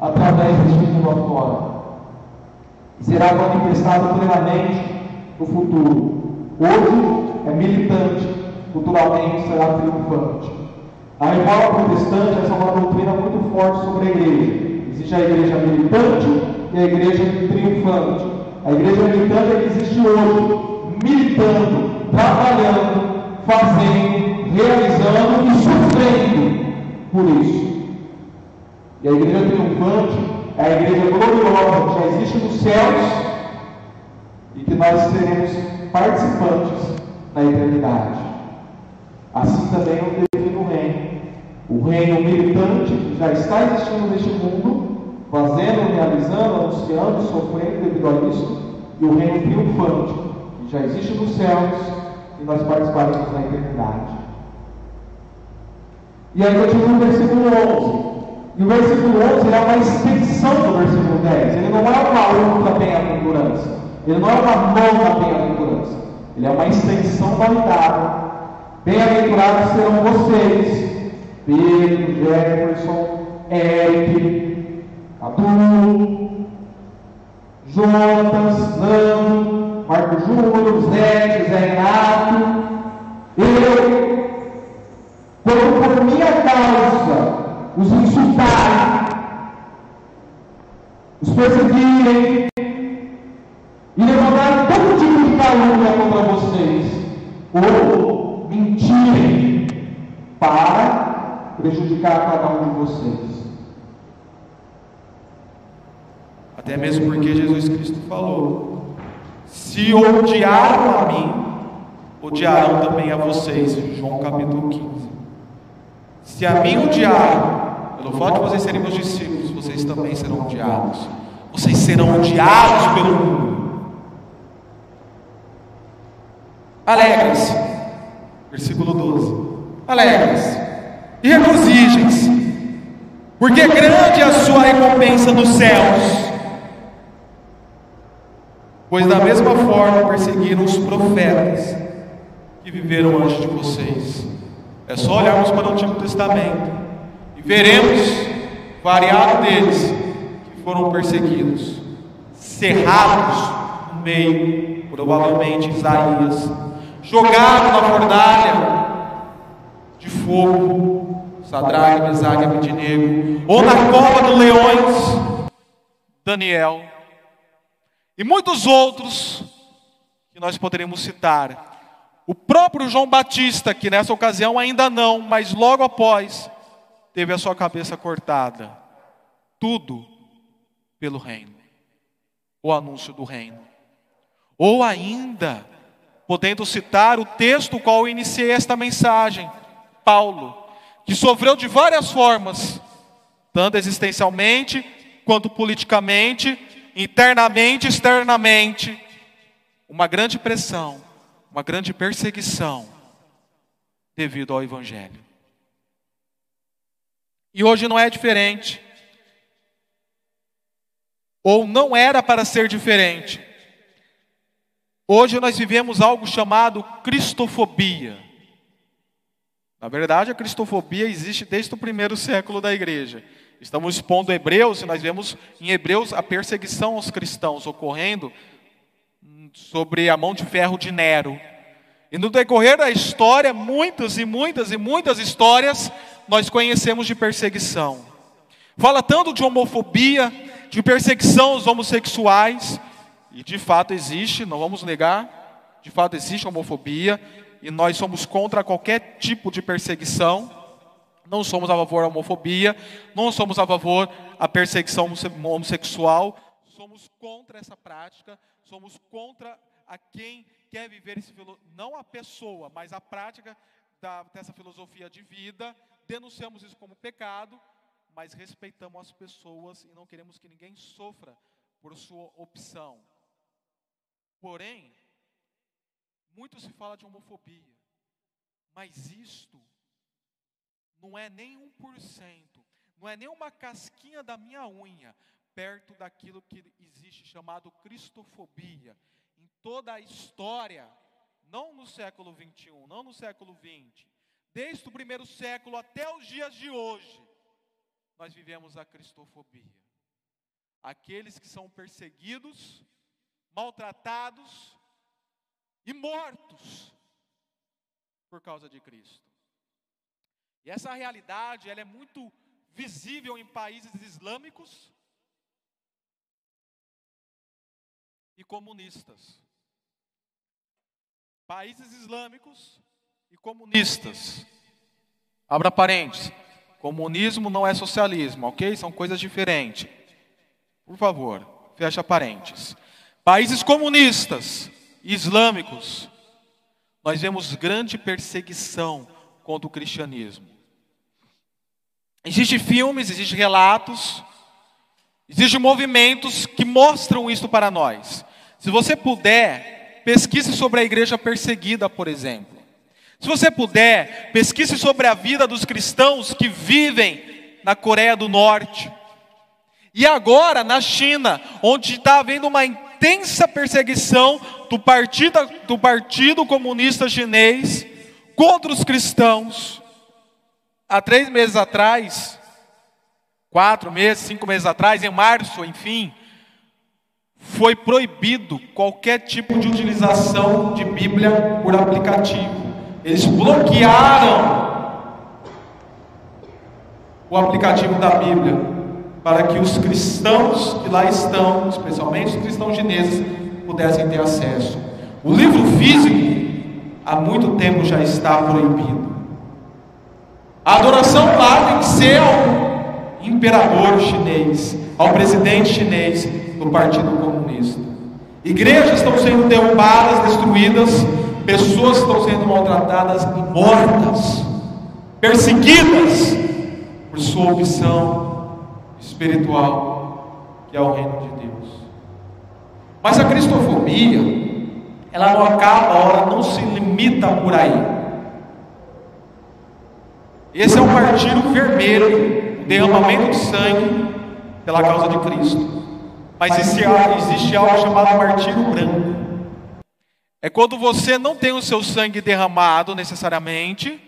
através 0.01 0.55
deste 0.59 0.93
mundo 0.93 1.11
afora, 1.11 1.57
e 3.01 3.05
será 3.05 3.33
manifestado 3.35 4.19
plenamente 4.19 4.85
no 5.41 5.47
futuro. 5.47 6.25
Hoje 6.61 7.25
é 7.47 7.51
militante, 7.53 8.29
futuramente 8.73 9.49
será 9.49 9.79
triunfante. 9.79 10.51
A 11.21 11.27
reforma 11.27 11.85
protestante 11.85 12.51
é 12.51 12.53
uma 12.53 12.81
doutrina 12.81 13.13
muito 13.13 13.51
forte 13.53 13.85
sobre 13.85 14.09
a 14.09 14.11
igreja. 14.11 14.75
Existe 14.93 15.15
a 15.15 15.21
igreja 15.21 15.57
militante 15.57 16.43
e 16.75 16.79
a 16.79 16.85
igreja 16.85 17.25
triunfante. 17.49 18.27
A 18.67 18.73
igreja 18.73 19.03
militante 19.05 19.53
é 19.53 19.61
que 19.61 19.67
existe 19.67 20.01
hoje, 20.01 20.61
militando, 21.03 22.11
trabalhando, 22.11 23.25
fazendo, 23.47 24.45
realizando 24.55 25.47
e 25.47 25.55
sofrendo 25.55 26.64
por 27.15 27.25
isso. 27.27 27.85
E 29.05 29.09
a 29.09 29.13
igreja 29.13 29.47
triunfante 29.47 30.19
é 30.59 30.63
a 30.65 30.83
igreja 30.83 31.11
gloriosa 31.13 31.95
que 31.95 32.01
já 32.01 32.07
existe 32.17 32.39
nos 32.39 32.55
céus 32.61 33.25
e 34.57 34.65
que 34.65 34.75
nós 34.75 35.01
seremos 35.01 35.51
participantes 35.93 36.95
na 37.37 37.45
eternidade. 37.45 38.19
Assim 39.33 39.67
também 39.69 39.99
eu 39.99 40.25
defino 40.33 40.61
o 40.61 40.69
reino. 40.69 41.15
O 41.71 41.89
reino 41.89 42.21
militante 42.21 43.17
já 43.17 43.33
está 43.33 43.63
existindo 43.63 44.09
neste 44.09 44.31
mundo, 44.31 45.15
fazendo, 45.31 45.95
realizando, 45.95 46.55
anunciando, 46.63 47.23
sofrendo 47.31 47.85
devido 47.85 48.09
a 48.09 48.29
isso, 48.29 48.75
e 49.01 49.05
o 49.05 49.17
reino 49.17 49.41
triunfante, 49.41 50.15
que 50.61 50.73
já 50.73 50.81
existe 50.81 51.15
nos 51.15 51.31
céus, 51.37 51.71
e 52.41 52.45
nós 52.45 52.61
participaremos 52.63 53.33
na 53.33 53.41
eternidade. 53.41 54.14
E 56.35 56.43
aí 56.43 56.55
continua 56.55 56.97
o 56.97 56.99
versículo 56.99 57.47
11. 57.47 58.15
E 58.57 58.63
o 58.63 58.69
versículo 58.69 59.15
11 59.39 59.53
é 59.53 59.61
uma 59.61 59.77
extensão 59.77 60.55
do 60.55 60.79
versículo 60.79 61.19
10. 61.23 61.57
Ele 61.57 61.69
não 61.69 61.79
é 61.79 61.83
uma 61.83 62.59
outra 62.59 62.79
bem-aventurança. 62.79 63.69
Ele 64.07 64.19
não 64.19 64.31
é 64.31 64.33
uma 64.35 64.57
nova 64.57 65.21
bem-aventurança. 65.21 65.97
Ele 66.37 66.47
é 66.47 66.51
uma 66.51 66.67
extensão 66.67 67.29
validada. 67.37 68.25
Bem-aventurados 68.85 69.73
serão 69.73 69.93
vocês, 70.03 70.91
Pedro, 71.47 72.25
Jefferson, 72.25 73.19
Eric, 73.51 74.85
Cadu, 75.21 76.31
Jonas, 77.69 78.77
Nando, 78.77 79.85
Marco 79.89 80.21
Júnior, 80.21 80.91
Zé, 80.91 81.45
Zé 81.49 81.57
Renato, 81.57 82.65
eu, 83.37 84.14
quando 85.45 85.97
por 85.97 86.05
minha 86.05 86.33
causa 86.43 87.45
os 87.77 87.93
insultarem, 87.93 89.15
os 91.21 91.31
perseguirem, 91.31 92.49
e 93.97 94.03
levantar 94.03 94.67
todo 94.67 94.99
tipo 94.99 95.23
de 95.23 95.37
calúnia 95.37 95.93
contra 95.93 96.33
vocês, 96.33 96.87
ou 97.53 98.49
mentirem 98.49 99.67
para 100.41 101.55
prejudicar 101.59 102.31
cada 102.31 102.51
um 102.55 102.65
de 102.65 102.79
vocês. 102.81 103.45
Até 106.57 106.77
mesmo 106.77 107.13
porque 107.13 107.35
Jesus 107.35 107.69
Cristo 107.69 108.01
falou: 108.09 108.97
Se 109.47 109.93
odiaram 109.93 110.99
a 110.99 111.13
mim, 111.13 111.45
odiarão 112.23 112.81
também 112.81 113.13
a 113.13 113.17
vocês. 113.17 113.77
João 113.97 114.19
capítulo 114.19 114.71
15. 114.71 115.15
Se 116.25 116.45
a 116.45 116.55
mim 116.55 116.85
odiaram, 116.85 117.97
pelo 117.99 118.19
fato 118.19 118.35
de 118.35 118.41
vocês 118.41 118.63
serem 118.63 118.81
meus 118.81 118.95
discípulos, 118.95 119.51
vocês 119.51 119.85
também 119.85 120.15
serão 120.17 120.41
odiados. 120.41 121.09
Vocês 121.53 121.79
serão 121.79 122.17
odiados 122.17 122.93
pelo 122.95 123.15
mundo. 123.15 123.55
Alegrem-se. 126.85 127.55
Versículo 128.51 128.93
12. 128.93 129.55
Alegrem-se 129.87 130.65
e 131.25 131.29
regozijem-se, 131.29 132.31
porque 133.39 133.67
grande 133.67 134.21
é 134.21 134.25
a 134.25 134.33
sua 134.33 134.61
recompensa 134.61 135.33
nos 135.33 135.49
céus. 135.49 136.31
Pois 138.91 139.07
da 139.07 139.17
mesma 139.17 139.57
forma 139.57 140.07
perseguiram 140.11 140.65
os 140.65 140.77
profetas 140.77 141.75
que 142.63 142.71
viveram 142.71 143.23
antes 143.23 143.41
de 143.41 143.47
vocês. 143.47 144.34
É 144.87 144.97
só 144.97 145.19
olharmos 145.19 145.51
para 145.51 145.69
o 145.69 145.73
Antigo 145.73 145.95
Testamento 145.95 146.71
e 147.37 147.43
veremos 147.43 148.01
variado 148.83 149.43
deles 149.43 149.91
que 150.45 150.63
foram 150.63 150.93
perseguidos, 150.93 151.81
cerrados 152.35 153.95
no 153.95 154.03
meio 154.03 154.85
provavelmente 154.95 155.71
Isaías, 155.71 156.51
jogado 157.03 157.73
na 157.73 157.83
fornalha 157.83 158.85
de 159.99 160.09
fogo, 160.09 161.31
Sadraque, 161.45 162.03
Mesaque 162.03 162.45
Abednego, 162.45 163.43
ou 163.49 163.63
na 163.63 163.91
cova 163.91 164.23
dos 164.23 164.39
leões, 164.39 165.51
Daniel, 166.25 166.83
e 168.17 168.23
muitos 168.23 168.67
outros 168.67 169.43
que 170.33 170.39
nós 170.39 170.57
poderíamos 170.57 171.01
citar. 171.01 171.74
O 172.27 172.35
próprio 172.35 172.89
João 172.89 173.07
Batista, 173.07 173.75
que 173.75 173.91
nessa 173.91 174.13
ocasião 174.13 174.59
ainda 174.59 174.89
não, 174.89 175.21
mas 175.21 175.53
logo 175.53 175.83
após, 175.83 176.51
teve 177.13 177.33
a 177.33 177.39
sua 177.39 177.55
cabeça 177.55 177.97
cortada. 177.97 178.77
Tudo 179.61 180.07
pelo 180.99 181.19
reino, 181.19 181.55
o 182.63 182.73
anúncio 182.73 183.13
do 183.13 183.25
reino. 183.25 183.61
Ou 184.57 184.83
ainda, 184.83 185.67
podendo 186.27 186.65
citar 186.65 187.19
o 187.21 187.27
texto 187.27 187.79
qual 187.79 188.01
eu 188.01 188.09
iniciei 188.09 188.51
esta 188.51 188.75
mensagem, 188.75 189.51
Paulo, 190.03 190.57
que 191.05 191.15
sofreu 191.15 191.55
de 191.55 191.69
várias 191.69 192.11
formas, 192.11 192.81
tanto 193.53 193.77
existencialmente 193.77 194.83
quanto 195.27 195.51
politicamente, 195.51 196.59
internamente 196.97 197.87
externamente, 197.87 198.99
uma 199.89 200.07
grande 200.07 200.39
pressão, 200.39 201.04
uma 201.55 201.63
grande 201.63 201.95
perseguição 201.95 202.89
devido 204.17 204.53
ao 204.53 204.61
Evangelho. 204.61 205.25
E 207.55 207.63
hoje 207.63 207.87
não 207.87 207.97
é 207.97 208.11
diferente. 208.11 208.81
Ou 211.45 211.65
não 211.65 211.95
era 211.95 212.21
para 212.25 212.45
ser 212.45 212.67
diferente. 212.67 213.41
Hoje 215.07 215.39
nós 215.39 215.57
vivemos 215.57 216.01
algo 216.01 216.27
chamado 216.27 216.83
cristofobia. 217.05 218.19
Na 219.81 219.89
verdade, 219.89 220.33
a 220.33 220.35
cristofobia 220.35 221.07
existe 221.07 221.45
desde 221.45 221.73
o 221.73 221.77
primeiro 221.77 222.17
século 222.17 222.61
da 222.61 222.75
igreja. 222.75 223.23
Estamos 223.61 223.95
expondo 223.95 224.33
Hebreus 224.33 224.83
e 224.83 224.87
nós 224.87 225.01
vemos 225.01 225.37
em 225.61 225.71
Hebreus 225.71 226.13
a 226.13 226.21
perseguição 226.21 226.97
aos 226.97 227.13
cristãos 227.13 227.65
ocorrendo 227.65 228.33
sobre 229.55 230.11
a 230.11 230.17
mão 230.17 230.35
de 230.35 230.45
ferro 230.45 230.77
de 230.77 230.91
Nero. 230.91 231.41
E 232.11 232.19
no 232.19 232.29
decorrer 232.29 232.77
da 232.77 232.91
história, 232.91 233.55
muitas 233.55 234.19
e 234.19 234.25
muitas 234.25 234.73
e 234.73 234.77
muitas 234.77 235.19
histórias 235.19 235.91
nós 236.27 236.51
conhecemos 236.51 237.07
de 237.07 237.15
perseguição. 237.15 238.05
Fala 238.77 239.01
tanto 239.03 239.33
de 239.33 239.45
homofobia, 239.45 240.33
de 240.69 240.83
perseguição 240.83 241.53
aos 241.53 241.67
homossexuais, 241.69 242.81
e 243.31 243.45
de 243.45 243.57
fato 243.57 243.95
existe, 243.95 244.45
não 244.45 244.59
vamos 244.59 244.83
negar, 244.83 245.79
de 245.83 245.91
fato 245.91 246.17
existe 246.17 246.49
homofobia, 246.49 247.21
e 247.63 247.71
nós 247.71 247.97
somos 247.97 248.27
contra 248.27 248.65
qualquer 248.65 249.19
tipo 249.21 249.51
de 249.51 249.63
perseguição. 249.63 250.51
Não 251.31 251.45
somos 251.45 251.71
a 251.71 251.75
favor 251.75 252.03
da 252.03 252.09
homofobia, 252.09 252.77
não 253.15 253.31
somos 253.31 253.59
a 253.59 253.67
favor 253.67 254.09
da 254.39 254.49
perseguição 254.49 255.11
homossexual, 255.45 256.37
somos 256.77 257.09
contra 257.19 257.59
essa 257.59 257.77
prática, 257.77 258.39
somos 258.65 258.99
contra 259.11 259.61
a 259.87 259.99
quem 259.99 260.45
quer 260.71 260.89
viver 260.89 261.19
esse 261.19 261.33
não 261.75 261.97
a 261.97 262.05
pessoa, 262.05 262.69
mas 262.69 262.93
a 262.93 263.01
prática 263.01 263.57
da, 264.01 264.23
dessa 264.25 264.53
filosofia 264.53 265.09
de 265.09 265.23
vida. 265.23 265.77
Denunciamos 266.07 266.63
isso 266.63 266.77
como 266.77 266.97
pecado, 266.97 267.61
mas 268.15 268.35
respeitamos 268.35 269.01
as 269.01 269.13
pessoas 269.13 269.85
e 269.85 269.93
não 269.93 270.07
queremos 270.07 270.39
que 270.39 270.49
ninguém 270.49 270.77
sofra 270.77 271.37
por 271.81 271.97
sua 271.97 272.33
opção. 272.37 273.05
Porém, 274.41 274.95
muito 276.33 276.61
se 276.61 276.71
fala 276.73 276.97
de 276.97 277.07
homofobia, 277.07 277.75
mas 278.75 279.11
isto 279.11 279.63
não 280.99 281.17
é 281.17 281.29
nem 281.29 281.57
um 281.57 281.71
por 281.71 281.99
cento, 282.01 282.65
não 282.99 283.09
é 283.09 283.17
nem 283.17 283.29
uma 283.29 283.51
casquinha 283.51 284.23
da 284.23 284.37
minha 284.37 284.67
unha, 284.67 285.15
perto 285.55 285.95
daquilo 285.95 286.43
que 286.43 286.65
existe 286.79 287.27
chamado 287.27 287.71
cristofobia 287.71 288.97
em 289.37 289.49
toda 289.63 289.93
a 289.93 290.01
história, 290.01 290.91
não 291.45 291.73
no 291.73 291.87
século 291.87 292.33
21, 292.33 292.87
não 292.87 293.03
no 293.03 293.13
século 293.13 293.55
20, 293.55 294.09
desde 294.53 294.89
o 294.89 294.93
primeiro 294.93 295.27
século 295.27 295.77
até 295.77 296.13
os 296.15 296.27
dias 296.27 296.55
de 296.55 296.71
hoje, 296.71 297.23
nós 298.19 298.33
vivemos 298.33 298.77
a 298.77 298.85
cristofobia. 298.85 299.75
Aqueles 300.83 301.39
que 301.39 301.49
são 301.49 301.69
perseguidos, 301.69 302.85
maltratados 303.53 304.79
e 305.87 305.93
mortos 305.93 306.95
por 308.29 308.41
causa 308.41 308.69
de 308.69 308.81
Cristo. 308.81 309.33
E 310.65 310.71
essa 310.71 310.93
realidade, 310.95 311.69
ela 311.69 311.81
é 311.81 311.85
muito 311.85 312.33
visível 312.73 313.37
em 313.37 313.47
países 313.47 313.95
islâmicos 314.03 314.94
e 318.37 318.45
comunistas. 318.45 319.41
Países 321.47 321.93
islâmicos 321.93 322.81
e 323.31 323.37
comunistas. 323.37 324.47
Abra 325.49 325.71
parênteses. 325.71 326.33
Comunismo 326.81 327.49
não 327.49 327.67
é 327.67 327.73
socialismo, 327.75 328.47
ok? 328.47 328.77
São 328.77 328.93
coisas 328.93 329.19
diferentes. 329.19 329.89
Por 330.85 330.97
favor, 330.97 331.47
fecha 331.77 332.05
parênteses. 332.05 332.77
Países 333.23 333.63
comunistas 333.63 334.71
e 335.03 335.15
islâmicos, 335.15 336.09
nós 337.03 337.21
vemos 337.21 337.55
grande 337.55 337.97
perseguição 337.97 339.07
contra 339.43 339.67
o 339.67 339.71
cristianismo. 339.71 340.49
Existem 342.25 342.59
filmes, 342.59 343.11
existem 343.11 343.37
relatos 343.37 344.23
Existem 345.29 345.59
movimentos 345.61 346.47
que 346.47 346.65
mostram 346.65 347.31
isso 347.31 347.49
para 347.49 347.71
nós. 347.71 348.25
Se 348.59 348.71
você 348.71 348.95
puder, 348.95 350.03
pesquise 350.05 350.53
sobre 350.53 350.81
a 350.81 350.85
igreja 350.85 351.17
perseguida, 351.17 351.89
por 351.89 352.09
exemplo. 352.09 352.59
Se 353.19 353.29
você 353.29 353.51
puder, 353.51 354.33
pesquise 354.33 354.77
sobre 354.77 355.07
a 355.07 355.15
vida 355.15 355.47
dos 355.47 355.65
cristãos 355.65 356.35
que 356.35 356.49
vivem 356.49 357.23
na 357.65 357.75
Coreia 357.75 358.15
do 358.15 358.29
Norte. 358.29 358.93
E 359.95 360.07
agora 360.07 360.63
na 360.63 360.81
China, 360.81 361.41
onde 361.63 361.95
está 361.95 362.19
havendo 362.19 362.47
uma 362.47 362.65
intensa 362.65 363.49
perseguição 363.49 364.41
do 364.69 364.79
partido, 364.79 365.39
do 365.67 365.79
partido 365.79 366.45
Comunista 366.45 367.09
Chinês 367.09 367.87
contra 368.37 368.73
os 368.73 368.85
cristãos. 368.85 369.81
Há 370.89 371.01
três 371.01 371.29
meses 371.31 371.57
atrás, 371.57 372.39
quatro 373.55 373.93
meses, 373.93 374.25
cinco 374.25 374.49
meses 374.49 374.67
atrás, 374.67 375.05
em 375.05 375.11
março, 375.11 375.65
enfim, 375.65 376.13
foi 377.37 377.77
proibido 377.77 378.59
qualquer 378.75 379.21
tipo 379.21 379.57
de 379.61 379.69
utilização 379.69 380.75
de 380.75 380.85
Bíblia 380.85 381.61
por 381.63 381.73
aplicativo. 381.73 382.51
Eles 383.05 383.25
bloquearam 383.25 385.05
o 387.31 387.37
aplicativo 387.37 387.95
da 388.01 388.17
Bíblia 388.17 388.61
para 389.23 389.45
que 389.45 389.57
os 389.61 389.79
cristãos 389.79 390.83
que 390.83 390.91
lá 390.91 391.05
estão, 391.05 391.69
especialmente 391.69 392.37
os 392.37 392.43
cristãos 392.43 392.75
chineses, 392.75 393.25
pudessem 393.65 394.09
ter 394.09 394.21
acesso. 394.21 394.77
O 395.23 395.33
livro 395.33 395.65
físico 395.79 396.17
há 397.07 397.15
muito 397.15 397.55
tempo 397.55 397.85
já 397.85 398.03
está 398.03 398.37
proibido. 398.39 399.15
A 400.65 400.75
adoração 400.75 401.27
lá 401.39 401.69
tem 401.69 401.79
que 401.79 401.85
ser 401.85 402.21
imperador 403.29 404.01
chinês, 404.01 404.77
ao 404.99 405.11
presidente 405.11 405.71
chinês 405.71 406.25
do 406.59 406.67
Partido 406.71 407.11
Comunista. 407.17 407.81
Igrejas 408.45 408.99
estão 408.99 409.17
sendo 409.19 409.49
derrubadas, 409.49 410.31
destruídas, 410.31 411.07
pessoas 411.47 411.99
estão 411.99 412.25
sendo 412.25 412.47
maltratadas 412.47 413.23
e 413.25 413.53
mortas, 413.53 414.45
perseguidas 415.21 416.37
por 417.11 417.19
sua 417.21 417.53
opção 417.53 418.59
espiritual, 419.01 420.67
que 420.71 420.77
é 420.77 420.81
o 420.81 420.93
reino 420.93 421.21
de 421.21 421.29
Deus. 421.47 421.71
Mas 423.03 423.19
a 423.19 423.25
cristofobia, 423.25 424.21
ela 425.13 425.33
não 425.33 425.45
acaba, 425.45 425.95
ela 425.95 426.27
não 426.27 426.43
se 426.43 426.61
limita 426.61 427.29
por 427.29 427.55
aí. 427.55 427.95
Esse 430.55 430.79
é 430.79 430.83
um 430.83 430.87
martírio 430.87 431.43
vermelho 431.51 432.44
derramamento 432.67 433.31
de 433.31 433.37
sangue 433.37 434.15
pela 434.65 434.83
causa 434.83 435.09
de 435.09 435.19
Cristo. 435.21 435.85
Mas 436.39 436.59
existe 436.59 437.57
algo 437.57 437.81
chamado 437.81 438.19
martírio 438.19 438.65
branco. 438.65 439.15
É 440.43 440.51
quando 440.51 440.77
você 440.77 441.17
não 441.17 441.35
tem 441.35 441.53
o 441.53 441.63
seu 441.63 441.83
sangue 441.83 442.21
derramado 442.21 442.95
necessariamente, 442.95 444.01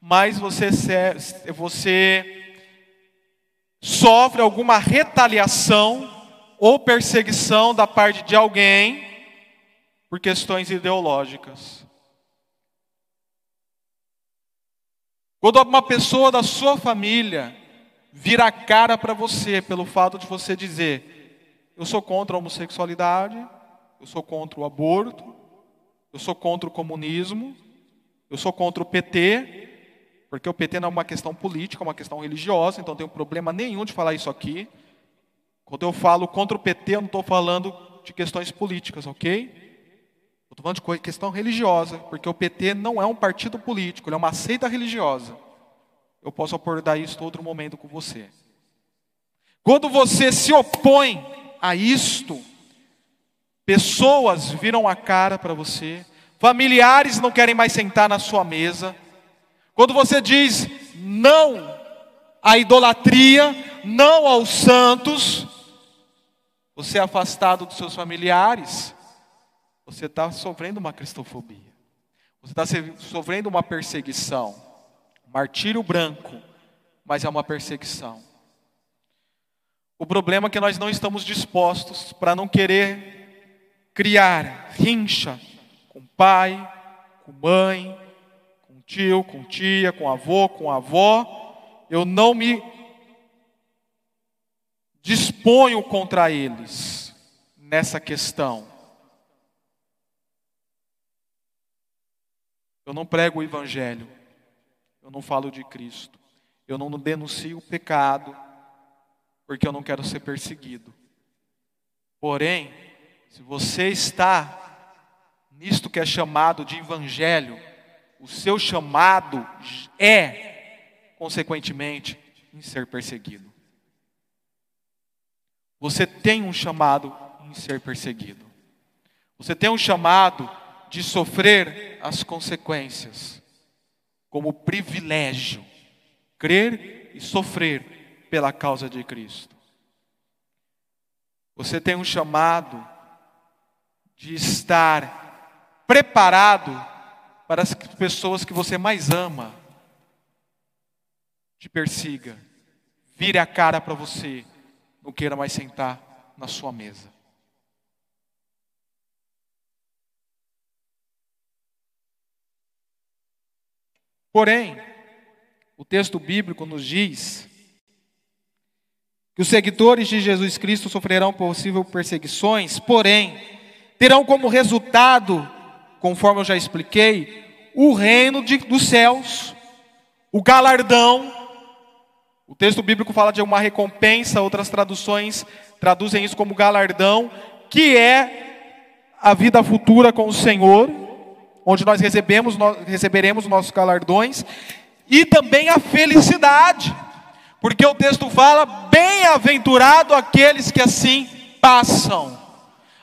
mas 0.00 0.38
você, 0.38 0.70
você 1.54 2.56
sofre 3.82 4.40
alguma 4.40 4.78
retaliação 4.78 6.10
ou 6.58 6.78
perseguição 6.78 7.74
da 7.74 7.86
parte 7.86 8.22
de 8.24 8.34
alguém 8.34 9.04
por 10.08 10.18
questões 10.18 10.70
ideológicas. 10.70 11.84
Quando 15.40 15.60
uma 15.60 15.82
pessoa 15.82 16.32
da 16.32 16.42
sua 16.42 16.78
família 16.78 17.54
vira 18.16 18.46
a 18.46 18.50
cara 18.50 18.96
para 18.96 19.12
você 19.12 19.60
pelo 19.60 19.84
fato 19.84 20.18
de 20.18 20.26
você 20.26 20.56
dizer: 20.56 21.70
eu 21.76 21.84
sou 21.84 22.00
contra 22.00 22.34
a 22.34 22.38
homossexualidade, 22.38 23.36
eu 24.00 24.06
sou 24.06 24.22
contra 24.22 24.58
o 24.58 24.64
aborto, 24.64 25.34
eu 26.12 26.18
sou 26.18 26.34
contra 26.34 26.66
o 26.66 26.72
comunismo, 26.72 27.54
eu 28.30 28.38
sou 28.38 28.52
contra 28.52 28.82
o 28.82 28.86
PT, 28.86 29.68
porque 30.30 30.48
o 30.48 30.54
PT 30.54 30.80
não 30.80 30.88
é 30.88 30.90
uma 30.90 31.04
questão 31.04 31.34
política, 31.34 31.84
é 31.84 31.86
uma 31.86 31.94
questão 31.94 32.20
religiosa, 32.20 32.80
então 32.80 32.92
não 32.92 32.96
tenho 32.96 33.08
problema 33.08 33.52
nenhum 33.52 33.84
de 33.84 33.92
falar 33.92 34.14
isso 34.14 34.30
aqui. 34.30 34.66
Quando 35.64 35.82
eu 35.82 35.92
falo 35.92 36.26
contra 36.26 36.56
o 36.56 36.60
PT, 36.60 36.96
eu 36.96 37.00
não 37.02 37.06
estou 37.06 37.22
falando 37.22 37.74
de 38.02 38.14
questões 38.14 38.50
políticas, 38.50 39.06
ok? 39.06 39.52
Estou 40.50 40.62
falando 40.62 40.80
de 40.96 41.00
questão 41.00 41.28
religiosa, 41.28 41.98
porque 41.98 42.28
o 42.28 42.34
PT 42.34 42.72
não 42.72 43.02
é 43.02 43.04
um 43.04 43.14
partido 43.14 43.58
político, 43.58 44.08
ele 44.08 44.14
é 44.14 44.16
uma 44.16 44.32
seita 44.32 44.68
religiosa. 44.68 45.36
Eu 46.26 46.32
posso 46.32 46.56
abordar 46.56 46.98
isso 46.98 47.22
outro 47.22 47.40
momento 47.40 47.76
com 47.76 47.86
você. 47.86 48.28
Quando 49.62 49.88
você 49.88 50.32
se 50.32 50.52
opõe 50.52 51.24
a 51.62 51.76
isto, 51.76 52.42
pessoas 53.64 54.50
viram 54.50 54.88
a 54.88 54.96
cara 54.96 55.38
para 55.38 55.54
você, 55.54 56.04
familiares 56.40 57.20
não 57.20 57.30
querem 57.30 57.54
mais 57.54 57.72
sentar 57.72 58.08
na 58.08 58.18
sua 58.18 58.42
mesa. 58.42 58.92
Quando 59.72 59.94
você 59.94 60.20
diz 60.20 60.66
não 60.96 61.72
à 62.42 62.58
idolatria, 62.58 63.54
não 63.84 64.26
aos 64.26 64.48
santos, 64.48 65.46
você 66.74 66.98
é 66.98 67.02
afastado 67.02 67.66
dos 67.66 67.76
seus 67.76 67.94
familiares, 67.94 68.92
você 69.84 70.06
está 70.06 70.32
sofrendo 70.32 70.80
uma 70.80 70.92
cristofobia, 70.92 71.72
você 72.42 72.50
está 72.50 72.66
sofrendo 72.98 73.48
uma 73.48 73.62
perseguição 73.62 74.65
martírio 75.36 75.82
branco, 75.82 76.40
mas 77.04 77.22
é 77.22 77.28
uma 77.28 77.44
perseguição. 77.44 78.24
O 79.98 80.06
problema 80.06 80.46
é 80.46 80.50
que 80.50 80.58
nós 80.58 80.78
não 80.78 80.88
estamos 80.88 81.26
dispostos 81.26 82.10
para 82.10 82.34
não 82.34 82.48
querer 82.48 83.92
criar 83.92 84.70
rincha 84.70 85.38
com 85.90 86.06
pai, 86.06 86.56
com 87.22 87.32
mãe, 87.32 87.94
com 88.62 88.80
tio, 88.80 89.22
com 89.24 89.44
tia, 89.44 89.92
com 89.92 90.10
avô, 90.10 90.48
com 90.48 90.70
avó. 90.70 91.84
Eu 91.90 92.06
não 92.06 92.32
me 92.32 92.62
disponho 95.02 95.82
contra 95.82 96.30
eles 96.30 97.14
nessa 97.58 98.00
questão. 98.00 98.66
Eu 102.86 102.94
não 102.94 103.04
prego 103.04 103.40
o 103.40 103.42
evangelho 103.42 104.16
eu 105.06 105.10
não 105.12 105.22
falo 105.22 105.52
de 105.52 105.62
Cristo. 105.62 106.18
Eu 106.66 106.76
não 106.76 106.90
denuncio 106.98 107.58
o 107.58 107.62
pecado, 107.62 108.36
porque 109.46 109.66
eu 109.66 109.70
não 109.70 109.80
quero 109.80 110.02
ser 110.02 110.18
perseguido. 110.18 110.92
Porém, 112.20 112.74
se 113.30 113.40
você 113.40 113.86
está 113.86 114.98
nisto 115.52 115.88
que 115.88 116.00
é 116.00 116.04
chamado 116.04 116.64
de 116.64 116.78
evangelho, 116.78 117.56
o 118.18 118.26
seu 118.26 118.58
chamado 118.58 119.46
é, 119.96 121.12
consequentemente, 121.16 122.18
em 122.52 122.60
ser 122.60 122.84
perseguido. 122.88 123.54
Você 125.78 126.04
tem 126.04 126.42
um 126.42 126.52
chamado 126.52 127.16
em 127.44 127.54
ser 127.54 127.80
perseguido. 127.80 128.44
Você 129.38 129.54
tem 129.54 129.70
um 129.70 129.78
chamado 129.78 130.50
de 130.90 131.00
sofrer 131.00 132.00
as 132.02 132.24
consequências 132.24 133.40
como 134.36 134.52
privilégio 134.52 135.64
crer 136.38 137.10
e 137.14 137.20
sofrer 137.22 138.26
pela 138.28 138.52
causa 138.52 138.86
de 138.86 139.02
Cristo. 139.02 139.56
Você 141.54 141.80
tem 141.80 141.96
um 141.96 142.04
chamado 142.04 142.86
de 144.14 144.34
estar 144.34 145.84
preparado 145.86 146.70
para 147.48 147.62
as 147.62 147.72
pessoas 147.72 148.44
que 148.44 148.52
você 148.52 148.76
mais 148.76 149.08
ama 149.08 149.54
te 151.58 151.70
persiga, 151.70 152.36
vire 153.16 153.38
a 153.38 153.46
cara 153.46 153.80
para 153.80 153.94
você, 153.94 154.44
não 155.02 155.12
queira 155.12 155.34
mais 155.34 155.50
sentar 155.50 156.34
na 156.36 156.46
sua 156.46 156.70
mesa. 156.70 157.10
Porém, 164.36 164.76
o 165.78 165.82
texto 165.82 166.18
bíblico 166.18 166.66
nos 166.66 166.84
diz 166.84 167.48
que 169.34 169.40
os 169.40 169.48
seguidores 169.48 170.06
de 170.08 170.20
Jesus 170.20 170.58
Cristo 170.58 170.90
sofrerão 170.90 171.32
possíveis 171.32 171.88
perseguições, 171.88 172.78
porém, 172.78 173.40
terão 173.98 174.26
como 174.26 174.48
resultado, 174.48 175.50
conforme 176.00 176.42
eu 176.42 176.44
já 176.44 176.54
expliquei, 176.54 177.70
o 177.74 177.94
reino 177.94 178.44
de, 178.44 178.58
dos 178.58 178.86
céus, 178.86 179.56
o 180.30 180.42
galardão. 180.42 181.32
O 182.46 182.54
texto 182.54 182.82
bíblico 182.82 183.14
fala 183.14 183.32
de 183.32 183.40
uma 183.40 183.58
recompensa, 183.58 184.42
outras 184.42 184.68
traduções 184.68 185.46
traduzem 185.80 186.22
isso 186.22 186.36
como 186.36 186.54
galardão, 186.54 187.30
que 187.70 187.96
é 187.96 189.14
a 189.18 189.32
vida 189.32 189.62
futura 189.62 190.12
com 190.12 190.28
o 190.28 190.32
Senhor 190.34 191.05
onde 191.66 191.84
nós 191.84 192.00
recebemos, 192.00 192.56
receberemos 192.86 193.48
nossos 193.48 193.72
galardões, 193.72 194.44
e 195.08 195.24
também 195.24 195.68
a 195.68 195.80
felicidade, 195.80 196.94
porque 197.60 197.84
o 197.84 197.94
texto 197.94 198.30
fala: 198.30 198.64
bem-aventurado 198.64 200.14
aqueles 200.14 200.70
que 200.70 200.80
assim 200.80 201.28
passam. 201.60 202.46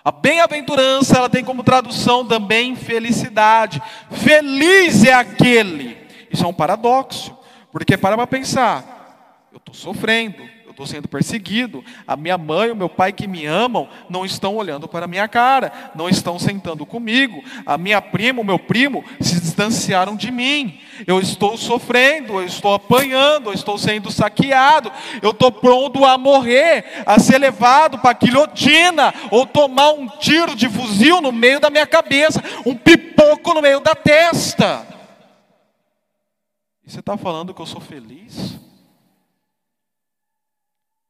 A 0.05 0.11
bem-aventurança, 0.11 1.17
ela 1.17 1.29
tem 1.29 1.45
como 1.45 1.63
tradução 1.63 2.25
também 2.25 2.75
felicidade. 2.75 3.81
Feliz 4.11 5.03
é 5.05 5.13
aquele. 5.13 5.97
Isso 6.29 6.43
é 6.43 6.47
um 6.47 6.53
paradoxo, 6.53 7.37
porque 7.71 7.95
para 7.97 8.17
para 8.17 8.27
pensar, 8.27 9.47
eu 9.51 9.57
estou 9.57 9.73
sofrendo, 9.73 10.43
estou 10.73 10.85
sendo 10.85 11.07
perseguido, 11.07 11.83
a 12.05 12.17
minha 12.17 12.37
mãe, 12.37 12.71
o 12.71 12.75
meu 12.75 12.89
pai 12.89 13.13
que 13.13 13.27
me 13.27 13.45
amam, 13.45 13.87
não 14.09 14.25
estão 14.25 14.55
olhando 14.55 14.87
para 14.87 15.05
a 15.05 15.07
minha 15.07 15.27
cara, 15.27 15.71
não 15.95 16.09
estão 16.09 16.37
sentando 16.37 16.85
comigo, 16.85 17.43
a 17.65 17.77
minha 17.77 18.01
prima, 18.01 18.41
o 18.41 18.45
meu 18.45 18.59
primo 18.59 19.05
se 19.21 19.39
distanciaram 19.39 20.15
de 20.15 20.31
mim, 20.31 20.79
eu 21.05 21.19
estou 21.19 21.55
sofrendo, 21.57 22.33
eu 22.33 22.45
estou 22.45 22.73
apanhando, 22.73 23.49
eu 23.49 23.53
estou 23.53 23.77
sendo 23.77 24.11
saqueado, 24.11 24.91
eu 25.21 25.29
estou 25.29 25.51
pronto 25.51 26.03
a 26.03 26.17
morrer, 26.17 27.03
a 27.05 27.19
ser 27.19 27.37
levado 27.37 27.99
para 27.99 28.11
a 28.11 28.13
guilhotina, 28.13 29.13
ou 29.31 29.45
tomar 29.45 29.91
um 29.91 30.07
tiro 30.07 30.55
de 30.55 30.67
fuzil 30.67 31.21
no 31.21 31.31
meio 31.31 31.59
da 31.59 31.69
minha 31.69 31.87
cabeça, 31.87 32.43
um 32.65 32.75
pipoco 32.75 33.53
no 33.53 33.61
meio 33.61 33.79
da 33.79 33.95
testa. 33.95 34.87
E 36.85 36.91
você 36.91 36.99
está 36.99 37.15
falando 37.15 37.53
que 37.53 37.61
eu 37.61 37.65
sou 37.65 37.79
feliz? 37.79 38.59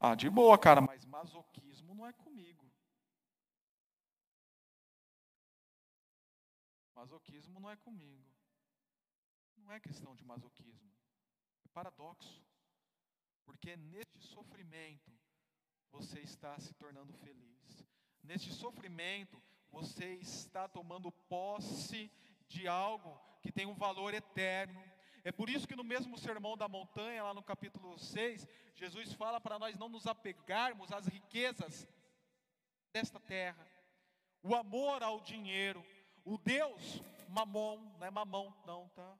Ah, 0.06 0.16
de 0.16 0.30
boa, 0.30 0.58
cara, 0.58 0.82
mas 0.82 1.06
masoquismo 1.06 1.96
não 1.96 2.06
é 2.06 2.12
comigo. 2.12 2.70
Masoquismo 6.94 7.58
não 7.58 7.72
é 7.72 7.78
comigo. 7.78 8.30
Não 9.56 9.72
é 9.72 9.80
questão 9.80 10.13
de 10.13 10.26
masoquismo. 10.26 10.92
É 11.63 11.70
paradoxo. 11.70 12.46
Porque 13.46 13.78
neste 13.78 14.20
sofrimento 14.20 15.10
você 15.89 16.20
está 16.20 16.60
se 16.60 16.74
tornando 16.74 17.13
feliz. 17.13 17.88
Neste 18.22 18.52
sofrimento 18.52 19.42
você 19.72 20.16
está 20.16 20.68
tomando 20.68 21.13
posse 21.13 22.12
de 22.50 22.68
algo 22.68 23.18
que 23.42 23.54
tem 23.54 23.66
um 23.66 23.74
valor 23.74 24.13
eterno 24.13 24.84
é 25.23 25.31
por 25.31 25.49
isso 25.49 25.67
que 25.67 25.75
no 25.75 25.83
mesmo 25.83 26.17
sermão 26.17 26.57
da 26.57 26.67
montanha, 26.67 27.23
lá 27.23 27.33
no 27.33 27.41
capítulo 27.41 27.97
6, 27.97 28.45
Jesus 28.75 29.13
fala 29.13 29.39
para 29.39 29.57
nós 29.57 29.77
não 29.77 29.88
nos 29.88 30.05
apegarmos 30.05 30.91
às 30.91 31.07
riquezas 31.07 31.88
desta 32.91 33.19
terra, 33.19 33.65
o 34.41 34.53
amor 34.53 35.01
ao 35.01 35.21
dinheiro, 35.21 35.83
o 36.25 36.38
Deus 36.38 37.01
mamon, 37.29 37.77
não 37.97 38.05
é 38.05 38.12
mamão, 38.12 38.55
não, 38.65 38.89
tá? 38.89 39.17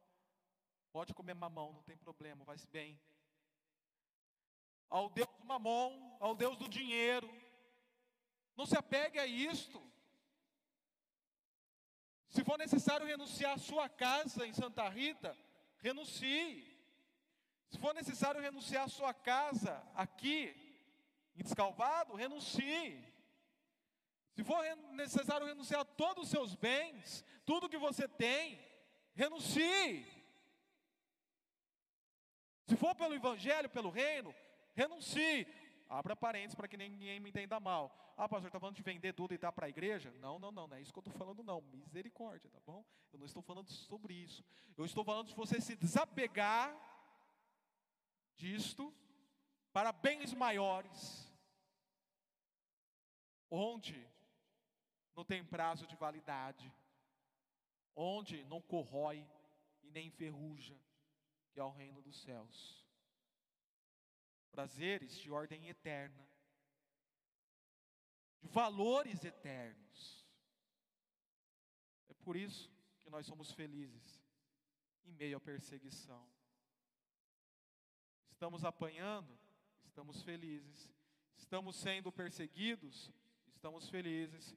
Pode 0.92 1.14
comer 1.14 1.34
mamão, 1.34 1.74
não 1.74 1.82
tem 1.84 1.98
problema, 1.98 2.44
vai-se 2.44 2.68
bem. 2.68 3.00
Ao 4.90 5.10
Deus 5.10 5.30
mamon, 5.44 6.18
ao 6.20 6.36
Deus 6.36 6.56
do 6.58 6.70
dinheiro. 6.70 7.28
Não 8.56 8.66
se 8.66 8.78
apegue 8.78 9.18
a 9.18 9.26
isto. 9.26 9.82
Se 12.30 12.44
for 12.44 12.60
necessário 12.60 13.08
renunciar 13.08 13.54
à 13.54 13.58
sua 13.58 13.90
casa 13.90 14.46
em 14.46 14.54
Santa 14.54 14.88
Rita, 14.88 15.36
renuncie. 15.84 16.66
Se 17.70 17.78
for 17.78 17.94
necessário 17.94 18.42
renunciar 18.42 18.86
à 18.86 18.88
sua 18.88 19.14
casa 19.14 19.84
aqui, 19.94 20.56
em 21.36 21.44
Descalvado, 21.44 22.16
renuncie. 22.16 23.04
Se 24.34 24.44
for 24.44 24.64
necessário 24.94 25.46
renunciar 25.46 25.82
a 25.82 25.86
todos 25.86 26.24
os 26.24 26.30
seus 26.30 26.56
bens, 26.56 27.24
tudo 27.46 27.70
que 27.70 27.78
você 27.78 28.08
tem, 28.08 28.60
renuncie. 29.14 30.08
Se 32.66 32.78
for 32.78 32.96
pelo 32.96 33.14
evangelho, 33.14 33.70
pelo 33.70 33.90
reino, 33.90 34.34
renuncie. 34.74 35.46
Abra 35.94 36.16
parênteses 36.16 36.56
para 36.56 36.68
que 36.68 36.76
ninguém 36.76 37.20
me 37.20 37.30
entenda 37.30 37.60
mal. 37.60 37.96
Ah, 38.18 38.28
pastor, 38.28 38.48
está 38.48 38.60
falando 38.60 38.76
de 38.76 38.82
vender 38.82 39.14
tudo 39.14 39.34
e 39.34 39.38
dar 39.38 39.52
para 39.52 39.68
a 39.68 39.70
igreja? 39.70 40.12
Não, 40.20 40.40
não, 40.40 40.52
não, 40.52 40.68
não 40.68 40.76
é 40.76 40.82
isso 40.82 40.92
que 40.92 40.98
eu 40.98 41.02
estou 41.02 41.14
falando, 41.14 41.44
não. 41.44 41.62
Misericórdia, 41.62 42.50
tá 42.50 42.60
bom? 42.66 42.84
Eu 43.12 43.20
não 43.20 43.26
estou 43.28 43.44
falando 43.44 43.70
sobre 43.70 44.14
isso. 44.14 44.44
Eu 44.76 44.86
estou 44.86 45.04
falando 45.04 45.28
de 45.28 45.36
você 45.36 45.62
se 45.62 45.76
desapegar 45.76 46.76
disto 48.36 48.92
para 49.72 49.92
bens 49.92 50.34
maiores, 50.34 51.32
onde 53.50 54.08
não 55.16 55.24
tem 55.24 55.44
prazo 55.44 55.86
de 55.86 55.96
validade, 55.96 56.74
onde 57.96 58.44
não 58.46 58.60
corrói 58.60 59.28
e 59.84 59.92
nem 59.92 60.08
enferruja, 60.08 60.76
que 61.52 61.60
é 61.60 61.64
o 61.64 61.70
reino 61.70 62.02
dos 62.02 62.20
céus. 62.22 62.83
Prazeres 64.54 65.18
de 65.18 65.30
ordem 65.30 65.68
eterna, 65.68 66.26
de 68.40 68.48
valores 68.48 69.26
eternos. 69.26 70.26
É 72.08 72.14
por 72.14 72.38
isso 72.38 72.72
que 73.02 73.10
nós 73.10 73.26
somos 73.26 73.52
felizes 73.52 74.24
em 75.04 75.12
meio 75.12 75.36
à 75.36 75.42
perseguição. 75.42 76.26
Estamos 78.30 78.64
apanhando, 78.64 79.38
estamos 79.84 80.22
felizes. 80.22 80.94
Estamos 81.36 81.76
sendo 81.76 82.12
perseguidos, 82.12 83.12
estamos 83.48 83.90
felizes. 83.90 84.56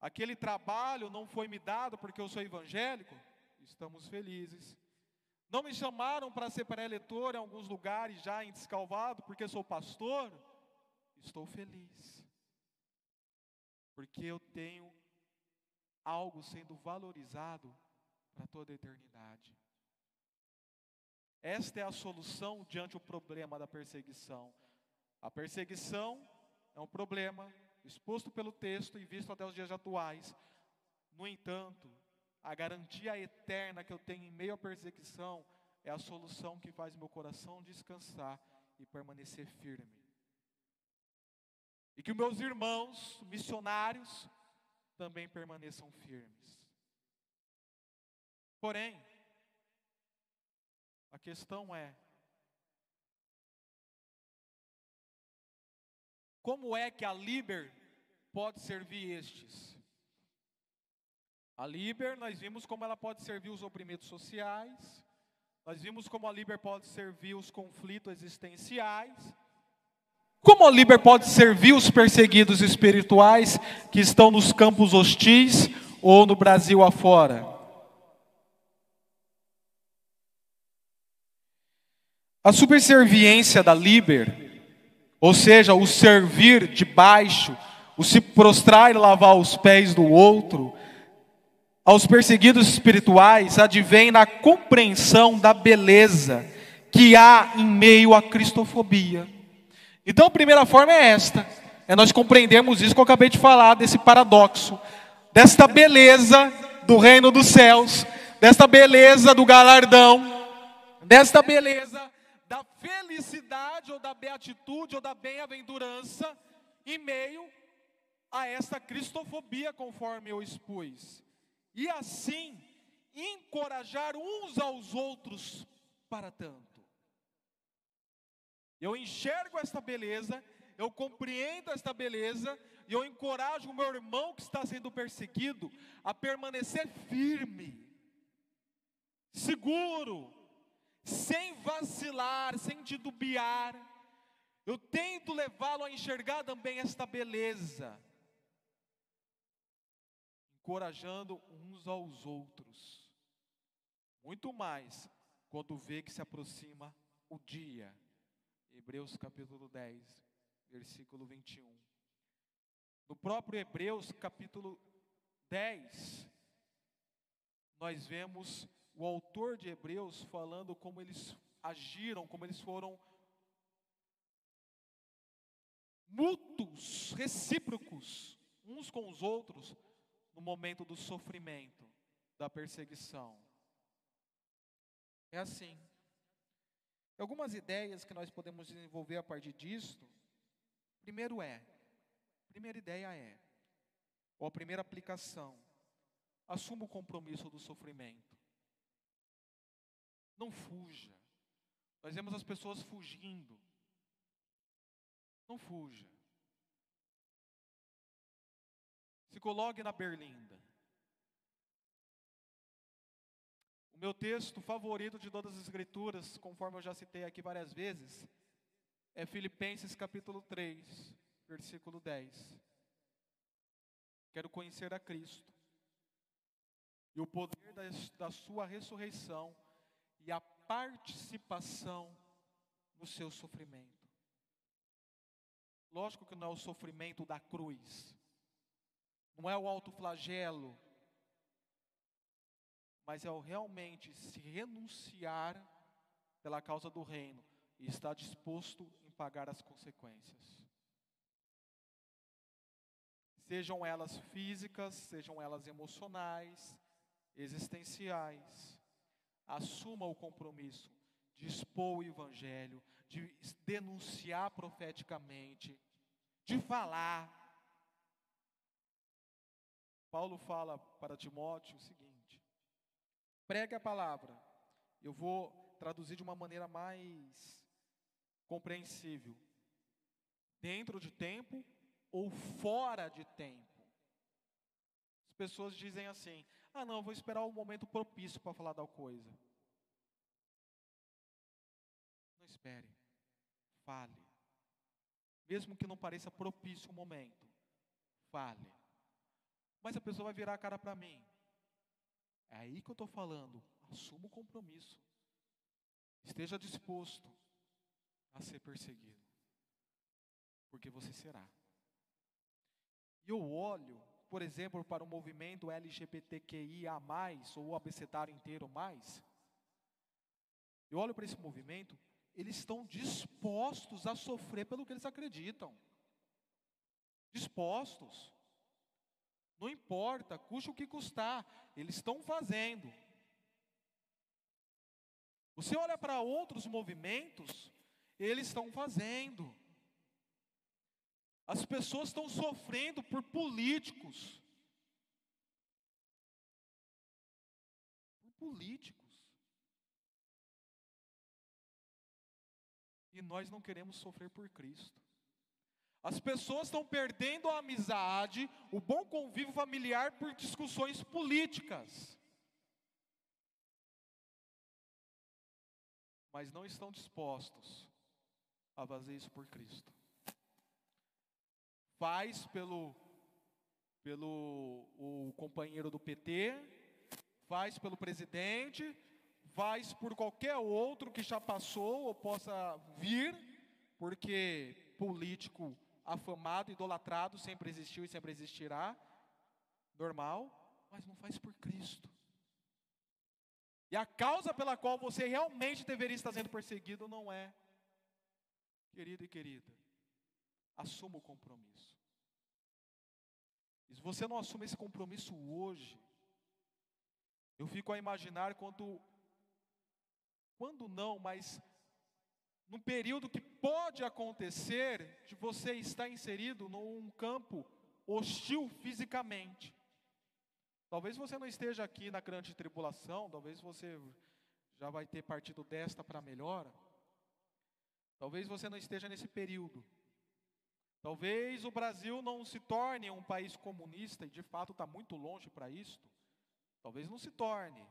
Aquele 0.00 0.36
trabalho 0.36 1.10
não 1.10 1.26
foi 1.26 1.48
me 1.48 1.58
dado 1.58 1.98
porque 1.98 2.20
eu 2.20 2.28
sou 2.28 2.42
evangélico, 2.42 3.14
estamos 3.60 4.06
felizes. 4.06 4.76
Não 5.48 5.62
me 5.62 5.72
chamaram 5.72 6.30
para 6.30 6.50
ser 6.50 6.64
pré-eleitor 6.64 7.34
em 7.34 7.38
alguns 7.38 7.68
lugares 7.68 8.20
já 8.22 8.44
em 8.44 8.52
Descalvado 8.52 9.22
porque 9.22 9.46
sou 9.46 9.62
pastor, 9.62 10.32
estou 11.18 11.46
feliz. 11.46 12.24
Porque 13.94 14.24
eu 14.24 14.38
tenho 14.38 14.92
algo 16.04 16.42
sendo 16.42 16.74
valorizado 16.76 17.76
para 18.34 18.46
toda 18.46 18.72
a 18.72 18.74
eternidade. 18.74 19.56
Esta 21.42 21.80
é 21.80 21.82
a 21.84 21.92
solução 21.92 22.64
diante 22.68 22.92
do 22.92 23.00
problema 23.00 23.58
da 23.58 23.68
perseguição. 23.68 24.52
A 25.22 25.30
perseguição 25.30 26.28
é 26.74 26.80
um 26.80 26.86
problema 26.86 27.54
exposto 27.84 28.30
pelo 28.30 28.52
texto 28.52 28.98
e 28.98 29.04
visto 29.04 29.32
até 29.32 29.44
os 29.46 29.54
dias 29.54 29.70
atuais. 29.70 30.34
No 31.12 31.26
entanto, 31.26 31.90
a 32.46 32.54
garantia 32.54 33.18
eterna 33.18 33.82
que 33.82 33.92
eu 33.92 33.98
tenho 33.98 34.22
em 34.22 34.30
meio 34.30 34.54
à 34.54 34.56
perseguição 34.56 35.44
é 35.82 35.90
a 35.90 35.98
solução 35.98 36.60
que 36.60 36.70
faz 36.70 36.94
meu 36.94 37.08
coração 37.08 37.60
descansar 37.60 38.40
e 38.78 38.86
permanecer 38.86 39.50
firme. 39.50 39.92
E 41.96 42.04
que 42.04 42.14
meus 42.14 42.38
irmãos 42.38 43.20
missionários 43.22 44.30
também 44.96 45.28
permaneçam 45.28 45.90
firmes. 45.90 46.62
Porém, 48.60 49.04
a 51.10 51.18
questão 51.18 51.74
é: 51.74 51.96
como 56.42 56.76
é 56.76 56.92
que 56.92 57.04
a 57.04 57.12
Liber 57.12 57.74
pode 58.32 58.60
servir 58.60 59.10
estes? 59.10 59.75
A 61.58 61.66
Liber, 61.66 62.18
nós 62.18 62.38
vimos 62.38 62.66
como 62.66 62.84
ela 62.84 62.98
pode 62.98 63.22
servir 63.22 63.48
os 63.48 63.62
oprimidos 63.62 64.06
sociais, 64.06 65.02
nós 65.64 65.80
vimos 65.80 66.06
como 66.06 66.28
a 66.28 66.32
Liber 66.32 66.58
pode 66.58 66.86
servir 66.86 67.34
os 67.34 67.50
conflitos 67.50 68.12
existenciais, 68.12 69.14
como 70.42 70.66
a 70.66 70.70
Liber 70.70 70.98
pode 70.98 71.26
servir 71.26 71.72
os 71.72 71.90
perseguidos 71.90 72.60
espirituais 72.60 73.58
que 73.90 74.00
estão 74.00 74.30
nos 74.30 74.52
campos 74.52 74.92
hostis 74.92 75.70
ou 76.02 76.26
no 76.26 76.36
Brasil 76.36 76.82
afora. 76.82 77.46
A 82.44 82.52
subserviência 82.52 83.62
da 83.62 83.72
Liber, 83.72 84.60
ou 85.18 85.32
seja, 85.32 85.72
o 85.72 85.86
servir 85.86 86.68
de 86.68 86.84
baixo, 86.84 87.56
o 87.96 88.04
se 88.04 88.20
prostrar 88.20 88.90
e 88.90 88.98
lavar 88.98 89.38
os 89.38 89.56
pés 89.56 89.94
do 89.94 90.04
outro, 90.04 90.76
aos 91.86 92.04
perseguidos 92.04 92.66
espirituais, 92.66 93.60
advém 93.60 94.10
na 94.10 94.26
compreensão 94.26 95.38
da 95.38 95.54
beleza 95.54 96.44
que 96.90 97.14
há 97.14 97.52
em 97.54 97.64
meio 97.64 98.12
à 98.12 98.20
cristofobia. 98.20 99.28
Então, 100.04 100.26
a 100.26 100.30
primeira 100.30 100.66
forma 100.66 100.92
é 100.92 101.10
esta: 101.10 101.46
é 101.86 101.94
nós 101.94 102.10
compreendermos 102.10 102.82
isso 102.82 102.92
que 102.92 102.98
eu 102.98 103.04
acabei 103.04 103.28
de 103.28 103.38
falar, 103.38 103.74
desse 103.74 103.98
paradoxo, 103.98 104.78
desta 105.32 105.68
beleza 105.68 106.52
do 106.88 106.96
reino 106.96 107.30
dos 107.30 107.46
céus, 107.46 108.04
desta 108.40 108.66
beleza 108.66 109.32
do 109.32 109.44
galardão, 109.44 110.44
desta 111.02 111.40
beleza 111.40 112.02
da 112.48 112.64
felicidade 112.80 113.92
ou 113.92 114.00
da 114.00 114.12
beatitude 114.12 114.96
ou 114.96 115.00
da 115.00 115.14
bem-aventurança 115.14 116.36
em 116.84 116.98
meio 116.98 117.44
a 118.30 118.48
esta 118.48 118.80
cristofobia, 118.80 119.72
conforme 119.72 120.30
eu 120.30 120.42
expus. 120.42 121.25
E 121.76 121.90
assim, 121.90 122.58
encorajar 123.14 124.16
uns 124.16 124.58
aos 124.58 124.94
outros 124.94 125.66
para 126.08 126.30
tanto. 126.30 126.82
Eu 128.80 128.96
enxergo 128.96 129.58
esta 129.58 129.80
beleza, 129.80 130.42
eu 130.78 130.90
compreendo 130.90 131.70
esta 131.70 131.92
beleza, 131.92 132.58
e 132.88 132.94
eu 132.94 133.04
encorajo 133.04 133.68
o 133.68 133.74
meu 133.74 133.94
irmão 133.94 134.34
que 134.34 134.40
está 134.40 134.64
sendo 134.64 134.90
perseguido 134.90 135.70
a 136.02 136.14
permanecer 136.14 136.88
firme, 137.08 137.86
seguro, 139.32 140.32
sem 141.04 141.54
vacilar, 141.62 142.58
sem 142.58 142.82
titubear. 142.82 143.74
Eu 144.64 144.78
tento 144.78 145.34
levá-lo 145.34 145.84
a 145.84 145.90
enxergar 145.90 146.42
também 146.42 146.78
esta 146.78 147.04
beleza, 147.04 148.00
encorajando 150.66 151.40
uns 151.48 151.86
aos 151.86 152.26
outros. 152.26 153.08
Muito 154.24 154.52
mais 154.52 155.08
quando 155.48 155.78
vê 155.78 156.02
que 156.02 156.10
se 156.10 156.20
aproxima 156.20 156.92
o 157.28 157.38
dia. 157.38 157.96
Hebreus 158.72 159.16
capítulo 159.16 159.68
10, 159.68 160.28
versículo 160.68 161.24
21. 161.24 161.64
No 163.08 163.14
próprio 163.14 163.60
Hebreus 163.60 164.10
capítulo 164.10 164.76
10, 165.48 166.28
nós 167.78 168.04
vemos 168.04 168.68
o 168.92 169.06
autor 169.06 169.56
de 169.56 169.68
Hebreus 169.68 170.24
falando 170.24 170.74
como 170.74 171.00
eles 171.00 171.36
agiram, 171.62 172.26
como 172.26 172.44
eles 172.44 172.60
foram 172.60 172.98
mútuos, 176.08 177.12
recíprocos, 177.12 178.36
uns 178.64 178.90
com 178.90 179.08
os 179.08 179.22
outros, 179.22 179.76
no 180.36 180.42
momento 180.42 180.84
do 180.84 180.94
sofrimento, 180.94 181.90
da 182.38 182.48
perseguição. 182.48 183.42
É 185.32 185.38
assim. 185.38 185.80
Algumas 187.18 187.54
ideias 187.54 188.04
que 188.04 188.12
nós 188.12 188.30
podemos 188.30 188.68
desenvolver 188.68 189.16
a 189.16 189.22
partir 189.22 189.54
disto. 189.54 190.06
Primeiro 191.00 191.40
é, 191.40 191.64
primeira 192.48 192.76
ideia 192.76 193.14
é, 193.14 193.38
ou 194.38 194.46
a 194.46 194.50
primeira 194.50 194.82
aplicação, 194.82 195.58
assuma 196.46 196.84
o 196.84 196.88
compromisso 196.88 197.48
do 197.48 197.58
sofrimento. 197.58 198.36
Não 200.36 200.50
fuja. 200.50 201.14
Nós 202.02 202.14
vemos 202.14 202.34
as 202.34 202.42
pessoas 202.42 202.82
fugindo. 202.82 203.58
Não 205.48 205.58
fuja. 205.58 206.15
Se 209.36 209.40
coloque 209.40 209.82
na 209.82 209.92
berlinda. 209.92 210.58
O 213.92 213.98
meu 213.98 214.14
texto 214.14 214.62
favorito 214.62 215.18
de 215.18 215.30
todas 215.30 215.54
as 215.54 215.60
escrituras, 215.60 216.38
conforme 216.38 216.78
eu 216.78 216.80
já 216.80 216.94
citei 216.94 217.22
aqui 217.22 217.42
várias 217.42 217.70
vezes, 217.70 218.26
é 219.14 219.26
Filipenses 219.26 219.94
capítulo 219.94 220.40
3, 220.40 221.14
versículo 221.46 222.00
10. 222.00 222.58
Quero 224.32 224.48
conhecer 224.48 224.94
a 224.94 224.98
Cristo 224.98 225.52
e 227.14 227.20
o 227.20 227.26
poder 227.26 227.74
da, 227.74 227.82
da 228.16 228.30
sua 228.30 228.64
ressurreição 228.64 229.54
e 230.20 230.32
a 230.32 230.40
participação 230.40 232.16
no 232.96 233.06
seu 233.06 233.30
sofrimento. 233.30 234.08
Lógico 235.92 236.24
que 236.24 236.34
não 236.34 236.46
é 236.46 236.50
o 236.52 236.56
sofrimento 236.56 237.26
da 237.26 237.38
cruz, 237.38 238.15
não 239.36 239.48
é 239.50 239.56
o 239.56 239.68
autoflagelo, 239.68 240.78
mas 243.06 243.24
é 243.24 243.30
o 243.30 243.38
realmente 243.38 244.12
se 244.14 244.40
renunciar 244.40 245.56
pela 246.42 246.60
causa 246.60 246.90
do 246.90 247.02
reino 247.02 247.44
e 247.78 247.86
estar 247.86 248.14
disposto 248.14 248.90
em 249.04 249.10
pagar 249.10 249.48
as 249.48 249.62
consequências. 249.62 250.66
Sejam 253.46 253.86
elas 253.86 254.18
físicas, 254.32 254.94
sejam 254.94 255.40
elas 255.40 255.68
emocionais, 255.68 256.76
existenciais. 257.36 258.80
Assuma 259.46 260.06
o 260.06 260.14
compromisso 260.14 260.92
de 261.36 261.46
expor 261.46 261.98
o 261.98 262.02
evangelho, 262.02 262.82
de 263.06 263.32
denunciar 263.64 264.50
profeticamente, 264.50 265.78
de 266.44 266.60
falar. 266.60 267.35
Paulo 270.16 270.38
fala 270.38 270.78
para 270.98 271.14
Timóteo 271.14 271.76
o 271.76 271.78
seguinte: 271.78 272.42
pregue 273.46 273.74
a 273.74 273.80
palavra. 273.80 274.34
Eu 275.02 275.12
vou 275.12 275.52
traduzir 275.78 276.16
de 276.16 276.22
uma 276.22 276.34
maneira 276.34 276.66
mais 276.66 277.62
compreensível. 278.46 279.36
Dentro 280.58 280.98
de 280.98 281.10
tempo 281.10 281.62
ou 282.10 282.30
fora 282.30 283.10
de 283.10 283.26
tempo. 283.26 283.78
As 285.26 285.34
pessoas 285.34 285.74
dizem 285.74 286.06
assim: 286.06 286.46
ah, 286.72 286.86
não, 286.86 287.02
vou 287.02 287.12
esperar 287.12 287.44
o 287.44 287.52
momento 287.52 287.86
propício 287.86 288.40
para 288.40 288.54
falar 288.54 288.72
tal 288.72 288.88
coisa. 288.88 289.38
Não 292.40 292.46
espere, 292.46 292.88
fale. 293.84 294.16
Mesmo 295.46 295.76
que 295.76 295.86
não 295.86 295.94
pareça 295.94 296.30
propício 296.30 296.90
o 296.90 296.94
momento, 296.94 297.46
fale. 298.30 298.75
Mas 299.86 299.96
a 299.96 300.00
pessoa 300.00 300.24
vai 300.24 300.34
virar 300.34 300.54
a 300.54 300.58
cara 300.58 300.76
para 300.76 300.96
mim. 300.96 301.24
É 302.50 302.56
aí 302.56 302.82
que 302.82 302.90
eu 302.90 302.92
estou 302.92 303.06
falando. 303.06 303.62
Assuma 303.88 304.26
o 304.26 304.28
compromisso. 304.28 305.00
Esteja 306.24 306.58
disposto 306.58 307.30
a 308.34 308.42
ser 308.42 308.58
perseguido. 308.58 309.22
Porque 310.70 310.90
você 310.90 311.12
será. 311.12 311.48
E 313.24 313.30
eu 313.30 313.40
olho, 313.52 314.02
por 314.28 314.42
exemplo, 314.42 314.84
para 314.84 315.04
o 315.04 315.06
movimento 315.06 315.70
LGBTQIA, 315.70 316.94
ou 317.54 317.68
o 317.68 317.76
abecedário 317.76 318.34
inteiro 318.34 318.68
mais. 318.68 319.22
Eu 320.90 320.98
olho 320.98 321.14
para 321.14 321.26
esse 321.26 321.38
movimento, 321.38 321.96
eles 322.34 322.56
estão 322.56 322.84
dispostos 322.84 324.04
a 324.04 324.16
sofrer 324.16 324.66
pelo 324.66 324.84
que 324.84 324.92
eles 324.92 325.06
acreditam. 325.06 325.78
Dispostos. 327.32 328.35
Não 329.58 329.68
importa, 329.68 330.38
custe 330.38 330.70
o 330.70 330.74
que 330.74 330.86
custar, 330.86 331.44
eles 331.76 331.96
estão 331.96 332.22
fazendo. 332.22 332.92
Você 335.54 335.74
olha 335.76 335.96
para 335.96 336.20
outros 336.20 336.66
movimentos, 336.66 337.72
eles 338.18 338.48
estão 338.48 338.70
fazendo. 338.70 339.54
As 341.46 341.64
pessoas 341.64 342.08
estão 342.08 342.28
sofrendo 342.28 343.02
por 343.02 343.22
políticos. 343.22 344.42
Por 348.20 348.32
políticos. 348.32 349.06
E 353.14 353.22
nós 353.22 353.48
não 353.48 353.62
queremos 353.62 353.96
sofrer 353.96 354.28
por 354.28 354.46
Cristo. 354.50 355.05
As 356.10 356.18
pessoas 356.20 356.68
estão 356.68 356.84
perdendo 356.84 357.48
a 357.48 357.58
amizade, 357.58 358.48
o 358.70 358.80
bom 358.80 359.04
convívio 359.04 359.52
familiar 359.52 360.12
por 360.12 360.32
discussões 360.34 361.02
políticas. 361.02 362.16
Mas 366.32 366.52
não 366.52 366.64
estão 366.64 366.90
dispostos 366.92 367.88
a 368.76 368.86
fazer 368.86 369.14
isso 369.16 369.30
por 369.30 369.46
Cristo 369.46 369.96
faz 371.98 372.46
pelo, 372.48 372.94
pelo 374.02 374.88
o 374.98 375.32
companheiro 375.36 375.90
do 375.90 375.98
PT, 375.98 376.54
faz 377.48 377.78
pelo 377.78 377.96
presidente, 377.96 378.94
faz 379.54 379.92
por 379.92 380.14
qualquer 380.14 380.56
outro 380.56 381.10
que 381.10 381.22
já 381.22 381.40
passou 381.40 382.02
ou 382.02 382.14
possa 382.14 382.76
vir, 382.98 383.34
porque 383.98 384.76
político 384.98 385.76
afamado, 386.06 386.70
idolatrado, 386.70 387.36
sempre 387.36 387.68
existiu 387.68 388.04
e 388.04 388.08
sempre 388.08 388.30
existirá, 388.30 388.96
normal, 389.98 390.50
mas 390.90 391.04
não 391.04 391.16
faz 391.16 391.36
por 391.36 391.52
Cristo. 391.54 392.08
E 393.90 393.96
a 393.96 394.06
causa 394.06 394.54
pela 394.54 394.76
qual 394.76 394.98
você 394.98 395.26
realmente 395.26 395.84
deveria 395.84 396.14
estar 396.14 396.32
sendo 396.32 396.48
perseguido 396.48 397.08
não 397.08 397.32
é, 397.32 397.52
querido 398.92 399.24
e 399.24 399.28
querida, 399.28 399.72
Assuma 400.76 401.16
o 401.16 401.22
compromisso. 401.22 401.98
E 403.88 403.94
se 403.94 404.02
você 404.02 404.28
não 404.28 404.38
assume 404.38 404.66
esse 404.66 404.76
compromisso 404.76 405.34
hoje, 405.50 405.98
eu 407.58 407.66
fico 407.66 407.92
a 407.92 407.98
imaginar 407.98 408.54
quando, 408.54 409.00
quando 410.58 410.86
não, 410.86 411.18
mas 411.18 411.58
num 412.68 412.80
período 412.80 413.30
que 413.30 413.40
pode 413.66 414.04
acontecer 414.04 415.24
de 415.26 415.34
você 415.34 415.72
estar 415.72 416.08
inserido 416.08 416.68
num 416.68 417.10
campo 417.10 417.66
hostil 418.06 418.68
fisicamente. 418.68 419.74
Talvez 420.88 421.16
você 421.16 421.36
não 421.36 421.48
esteja 421.48 421.82
aqui 421.82 422.08
na 422.08 422.20
grande 422.20 422.54
tribulação, 422.54 423.28
talvez 423.28 423.60
você 423.60 424.00
já 424.78 424.88
vai 424.88 425.04
ter 425.04 425.22
partido 425.22 425.64
desta 425.64 426.04
para 426.04 426.22
melhor. 426.22 426.72
Talvez 428.20 428.46
você 428.46 428.68
não 428.68 428.78
esteja 428.78 429.08
nesse 429.08 429.26
período. 429.26 429.84
Talvez 431.02 431.64
o 431.64 431.72
Brasil 431.72 432.22
não 432.22 432.44
se 432.44 432.60
torne 432.60 433.10
um 433.10 433.24
país 433.24 433.56
comunista, 433.56 434.26
e 434.26 434.30
de 434.30 434.44
fato 434.44 434.70
está 434.70 434.86
muito 434.86 435.16
longe 435.16 435.50
para 435.50 435.68
isto. 435.68 436.08
Talvez 436.80 437.08
não 437.08 437.18
se 437.18 437.32
torne. 437.32 437.84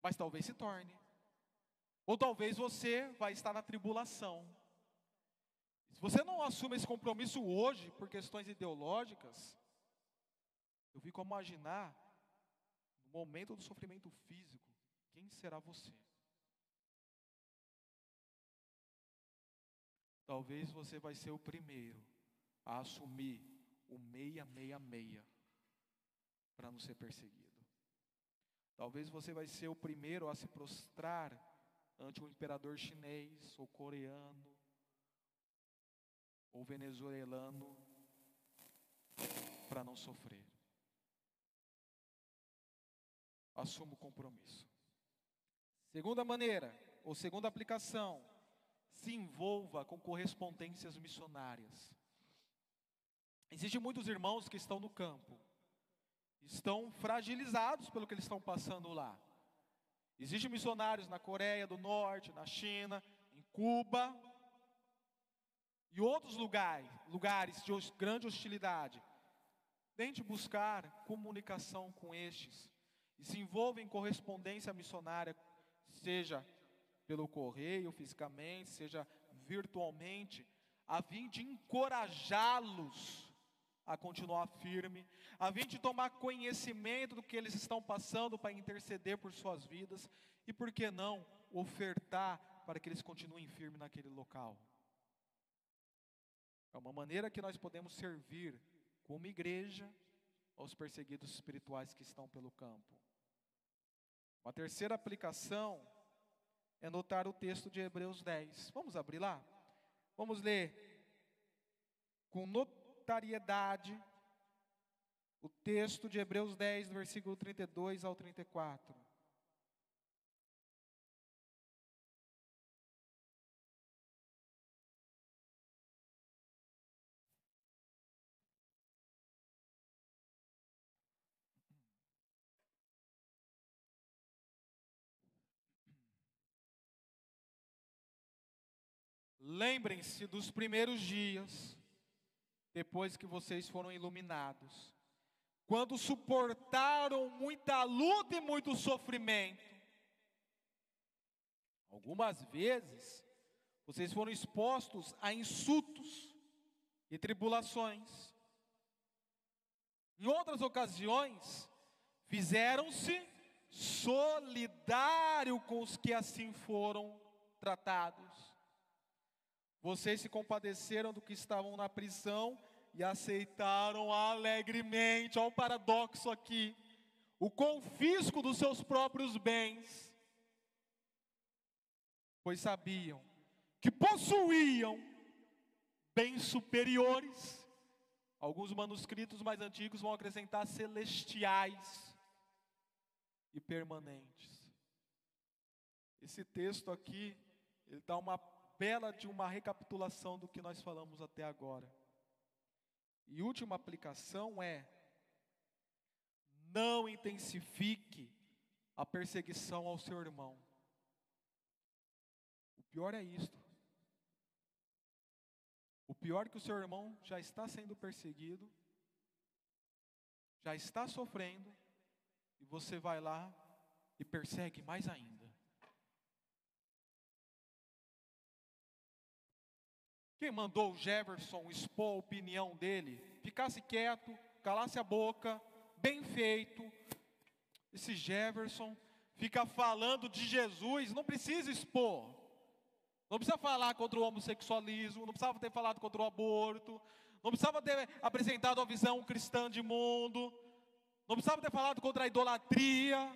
Mas 0.00 0.16
talvez 0.16 0.46
se 0.46 0.54
torne. 0.54 1.01
Ou 2.12 2.18
talvez 2.18 2.58
você 2.58 3.08
vai 3.12 3.32
estar 3.32 3.54
na 3.54 3.62
tribulação. 3.62 4.46
Se 5.94 5.98
você 5.98 6.22
não 6.22 6.42
assume 6.42 6.76
esse 6.76 6.86
compromisso 6.86 7.42
hoje, 7.42 7.90
por 7.92 8.06
questões 8.06 8.46
ideológicas, 8.46 9.58
eu 10.92 11.00
fico 11.00 11.22
a 11.22 11.24
imaginar, 11.24 11.96
no 13.06 13.12
momento 13.12 13.56
do 13.56 13.62
sofrimento 13.62 14.10
físico, 14.10 14.70
quem 15.12 15.30
será 15.30 15.58
você? 15.58 15.90
Talvez 20.26 20.70
você 20.70 20.98
vai 20.98 21.14
ser 21.14 21.30
o 21.30 21.38
primeiro 21.38 22.04
a 22.62 22.80
assumir 22.80 23.40
o 23.88 23.96
meia, 23.96 24.44
meia, 24.44 24.78
meia 24.78 25.24
para 26.56 26.70
não 26.70 26.78
ser 26.78 26.94
perseguido. 26.94 27.64
Talvez 28.76 29.08
você 29.08 29.32
vai 29.32 29.46
ser 29.46 29.68
o 29.68 29.74
primeiro 29.74 30.28
a 30.28 30.34
se 30.34 30.46
prostrar 30.46 31.51
ante 31.98 32.22
o 32.22 32.28
imperador 32.28 32.76
chinês 32.78 33.58
ou 33.58 33.66
coreano 33.68 34.52
ou 36.52 36.64
venezuelano 36.64 37.76
para 39.68 39.82
não 39.82 39.96
sofrer. 39.96 40.44
Assuma 43.54 43.94
o 43.94 43.96
compromisso. 43.96 44.68
Segunda 45.88 46.24
maneira, 46.24 46.78
ou 47.04 47.14
segunda 47.14 47.48
aplicação, 47.48 48.24
se 48.90 49.14
envolva 49.14 49.84
com 49.84 49.98
correspondências 49.98 50.96
missionárias. 50.96 51.94
Existem 53.50 53.80
muitos 53.80 54.08
irmãos 54.08 54.48
que 54.48 54.56
estão 54.56 54.80
no 54.80 54.88
campo, 54.88 55.38
estão 56.42 56.90
fragilizados 56.90 57.90
pelo 57.90 58.06
que 58.06 58.14
eles 58.14 58.24
estão 58.24 58.40
passando 58.40 58.88
lá. 58.92 59.18
Existem 60.22 60.48
missionários 60.48 61.08
na 61.08 61.18
Coreia 61.18 61.66
do 61.66 61.76
Norte, 61.76 62.30
na 62.32 62.46
China, 62.46 63.02
em 63.34 63.42
Cuba 63.52 64.16
e 65.90 66.00
outros 66.00 66.36
lugares, 66.36 66.88
lugares 67.08 67.60
de 67.64 67.72
grande 67.98 68.28
hostilidade. 68.28 69.02
Tente 69.96 70.22
buscar 70.22 70.88
comunicação 71.06 71.90
com 71.94 72.14
estes 72.14 72.70
e 73.18 73.24
se 73.24 73.40
envolva 73.40 73.80
em 73.80 73.88
correspondência 73.88 74.72
missionária, 74.72 75.36
seja 75.90 76.46
pelo 77.04 77.26
correio, 77.26 77.90
fisicamente, 77.90 78.70
seja 78.70 79.04
virtualmente, 79.48 80.46
a 80.86 81.02
fim 81.02 81.28
de 81.28 81.42
encorajá-los 81.42 83.31
a 83.86 83.96
continuar 83.96 84.46
firme, 84.46 85.06
a 85.38 85.52
fim 85.52 85.66
de 85.66 85.78
tomar 85.78 86.10
conhecimento 86.10 87.16
do 87.16 87.22
que 87.22 87.36
eles 87.36 87.54
estão 87.54 87.82
passando 87.82 88.38
para 88.38 88.52
interceder 88.52 89.18
por 89.18 89.32
suas 89.34 89.64
vidas 89.64 90.08
e, 90.46 90.52
por 90.52 90.70
que 90.70 90.90
não, 90.90 91.26
ofertar 91.50 92.38
para 92.66 92.78
que 92.78 92.88
eles 92.88 93.02
continuem 93.02 93.48
firmes 93.48 93.78
naquele 93.78 94.08
local. 94.08 94.58
É 96.72 96.78
uma 96.78 96.92
maneira 96.92 97.30
que 97.30 97.42
nós 97.42 97.56
podemos 97.56 97.92
servir 97.94 98.58
como 99.04 99.26
igreja 99.26 99.92
aos 100.56 100.74
perseguidos 100.74 101.30
espirituais 101.30 101.92
que 101.92 102.02
estão 102.02 102.28
pelo 102.28 102.50
campo. 102.52 102.96
Uma 104.44 104.52
terceira 104.52 104.94
aplicação 104.94 105.86
é 106.80 106.88
notar 106.88 107.28
o 107.28 107.32
texto 107.32 107.70
de 107.70 107.80
Hebreus 107.80 108.22
10. 108.22 108.70
Vamos 108.70 108.96
abrir 108.96 109.18
lá? 109.18 109.44
Vamos 110.16 110.40
ler 110.40 110.92
com 112.30 112.46
notariedade 113.12 114.02
o 115.42 115.48
texto 115.62 116.08
de 116.08 116.18
Hebreus 116.18 116.56
10, 116.56 116.88
versículo 116.88 117.36
32 117.36 118.06
ao 118.06 118.14
34. 118.14 118.94
Lembrem-se 139.38 140.26
dos 140.26 140.50
primeiros 140.50 140.98
dias, 140.98 141.76
depois 142.72 143.16
que 143.16 143.26
vocês 143.26 143.68
foram 143.68 143.92
iluminados, 143.92 144.94
quando 145.66 145.96
suportaram 145.96 147.30
muita 147.30 147.82
luta 147.84 148.36
e 148.36 148.40
muito 148.40 148.74
sofrimento. 148.74 149.64
Algumas 151.90 152.42
vezes, 152.44 153.24
vocês 153.86 154.12
foram 154.12 154.32
expostos 154.32 155.14
a 155.20 155.32
insultos 155.32 156.34
e 157.10 157.18
tribulações. 157.18 158.34
Em 160.18 160.26
outras 160.26 160.62
ocasiões, 160.62 161.68
fizeram-se 162.26 163.20
solidário 163.68 165.60
com 165.60 165.80
os 165.82 165.96
que 165.96 166.12
assim 166.12 166.52
foram 166.52 167.20
tratados. 167.60 168.31
Vocês 169.82 170.20
se 170.20 170.28
compadeceram 170.28 171.12
do 171.12 171.20
que 171.20 171.32
estavam 171.32 171.76
na 171.76 171.88
prisão 171.88 172.56
e 172.94 173.02
aceitaram 173.02 174.12
alegremente, 174.12 175.38
olha 175.38 175.48
o 175.48 175.52
paradoxo 175.52 176.30
aqui, 176.30 176.76
o 177.40 177.50
confisco 177.50 178.40
dos 178.40 178.58
seus 178.58 178.82
próprios 178.82 179.36
bens, 179.36 180.14
pois 182.44 182.60
sabiam 182.60 183.20
que 183.80 183.90
possuíam 183.90 184.96
bens 186.14 186.44
superiores. 186.44 187.60
Alguns 188.40 188.72
manuscritos 188.72 189.42
mais 189.42 189.60
antigos 189.60 190.00
vão 190.00 190.12
acrescentar 190.12 190.66
celestiais 190.66 192.16
e 193.52 193.60
permanentes. 193.60 194.62
Esse 196.20 196.44
texto 196.44 196.90
aqui, 196.90 197.36
ele 197.88 198.00
dá 198.06 198.16
uma 198.16 198.38
bela 198.82 199.12
de 199.12 199.28
uma 199.28 199.48
recapitulação 199.48 200.36
do 200.36 200.48
que 200.48 200.60
nós 200.60 200.82
falamos 200.82 201.20
até 201.20 201.44
agora. 201.44 201.88
E 203.28 203.40
última 203.40 203.76
aplicação 203.76 204.60
é: 204.60 204.84
não 206.74 207.08
intensifique 207.08 208.28
a 208.96 209.06
perseguição 209.06 209.86
ao 209.86 210.00
seu 210.00 210.20
irmão. 210.20 210.60
O 212.76 212.82
pior 212.82 213.14
é 213.14 213.22
isto. 213.22 213.56
O 216.08 216.14
pior 216.14 216.46
é 216.46 216.48
que 216.48 216.56
o 216.56 216.66
seu 216.68 216.76
irmão 216.76 217.16
já 217.22 217.38
está 217.38 217.68
sendo 217.68 217.94
perseguido, 217.94 218.68
já 220.64 220.74
está 220.74 221.06
sofrendo, 221.06 221.72
e 222.58 222.64
você 222.64 222.98
vai 222.98 223.20
lá 223.20 223.54
e 224.18 224.24
persegue 224.24 224.82
mais 224.82 225.06
ainda. 225.06 225.41
Quem 230.42 230.50
mandou 230.50 230.90
o 230.90 230.96
Jefferson 230.96 231.70
expor 231.70 232.16
a 232.16 232.18
opinião 232.18 232.74
dele? 232.74 233.22
Ficasse 233.42 233.80
quieto, 233.80 234.36
calasse 234.60 234.98
a 234.98 235.04
boca, 235.04 235.62
bem 235.98 236.24
feito. 236.24 236.82
Esse 237.92 238.16
Jefferson 238.16 238.96
fica 239.36 239.64
falando 239.64 240.28
de 240.28 240.44
Jesus, 240.44 241.12
não 241.12 241.22
precisa 241.22 241.70
expor. 241.70 242.34
Não 243.30 243.38
precisa 243.38 243.56
falar 243.56 243.94
contra 243.94 244.18
o 244.18 244.24
homossexualismo, 244.24 245.24
não 245.24 245.32
precisava 245.32 245.60
ter 245.60 245.70
falado 245.70 246.00
contra 246.00 246.20
o 246.20 246.26
aborto, 246.26 247.00
não 247.40 247.52
precisava 247.52 247.80
ter 247.80 248.08
apresentado 248.20 248.80
a 248.80 248.84
visão 248.84 249.22
cristã 249.22 249.70
de 249.70 249.80
mundo, 249.80 250.52
não 251.28 251.36
precisava 251.36 251.62
ter 251.62 251.70
falado 251.70 252.00
contra 252.00 252.24
a 252.24 252.26
idolatria. 252.26 253.32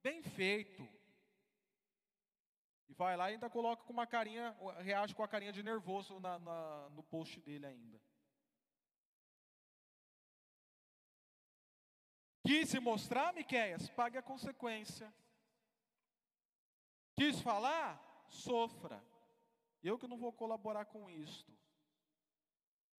Bem 0.00 0.22
feito. 0.22 0.97
Vai 2.98 3.16
lá 3.16 3.30
e 3.30 3.34
ainda 3.34 3.48
coloca 3.48 3.84
com 3.84 3.92
uma 3.92 4.08
carinha, 4.08 4.56
reage 4.80 5.14
com 5.14 5.22
a 5.22 5.28
carinha 5.28 5.52
de 5.52 5.62
nervoso 5.62 6.18
na, 6.18 6.36
na, 6.40 6.90
no 6.90 7.04
post 7.04 7.40
dele 7.40 7.64
ainda. 7.64 8.00
Quis 12.44 12.68
se 12.68 12.80
mostrar, 12.80 13.32
Miquéias? 13.32 13.88
Pague 13.90 14.18
a 14.18 14.22
consequência. 14.22 15.14
Quis 17.16 17.40
falar? 17.40 18.02
Sofra. 18.26 19.00
Eu 19.80 19.96
que 19.96 20.08
não 20.08 20.18
vou 20.18 20.32
colaborar 20.32 20.86
com 20.86 21.08
isto. 21.08 21.56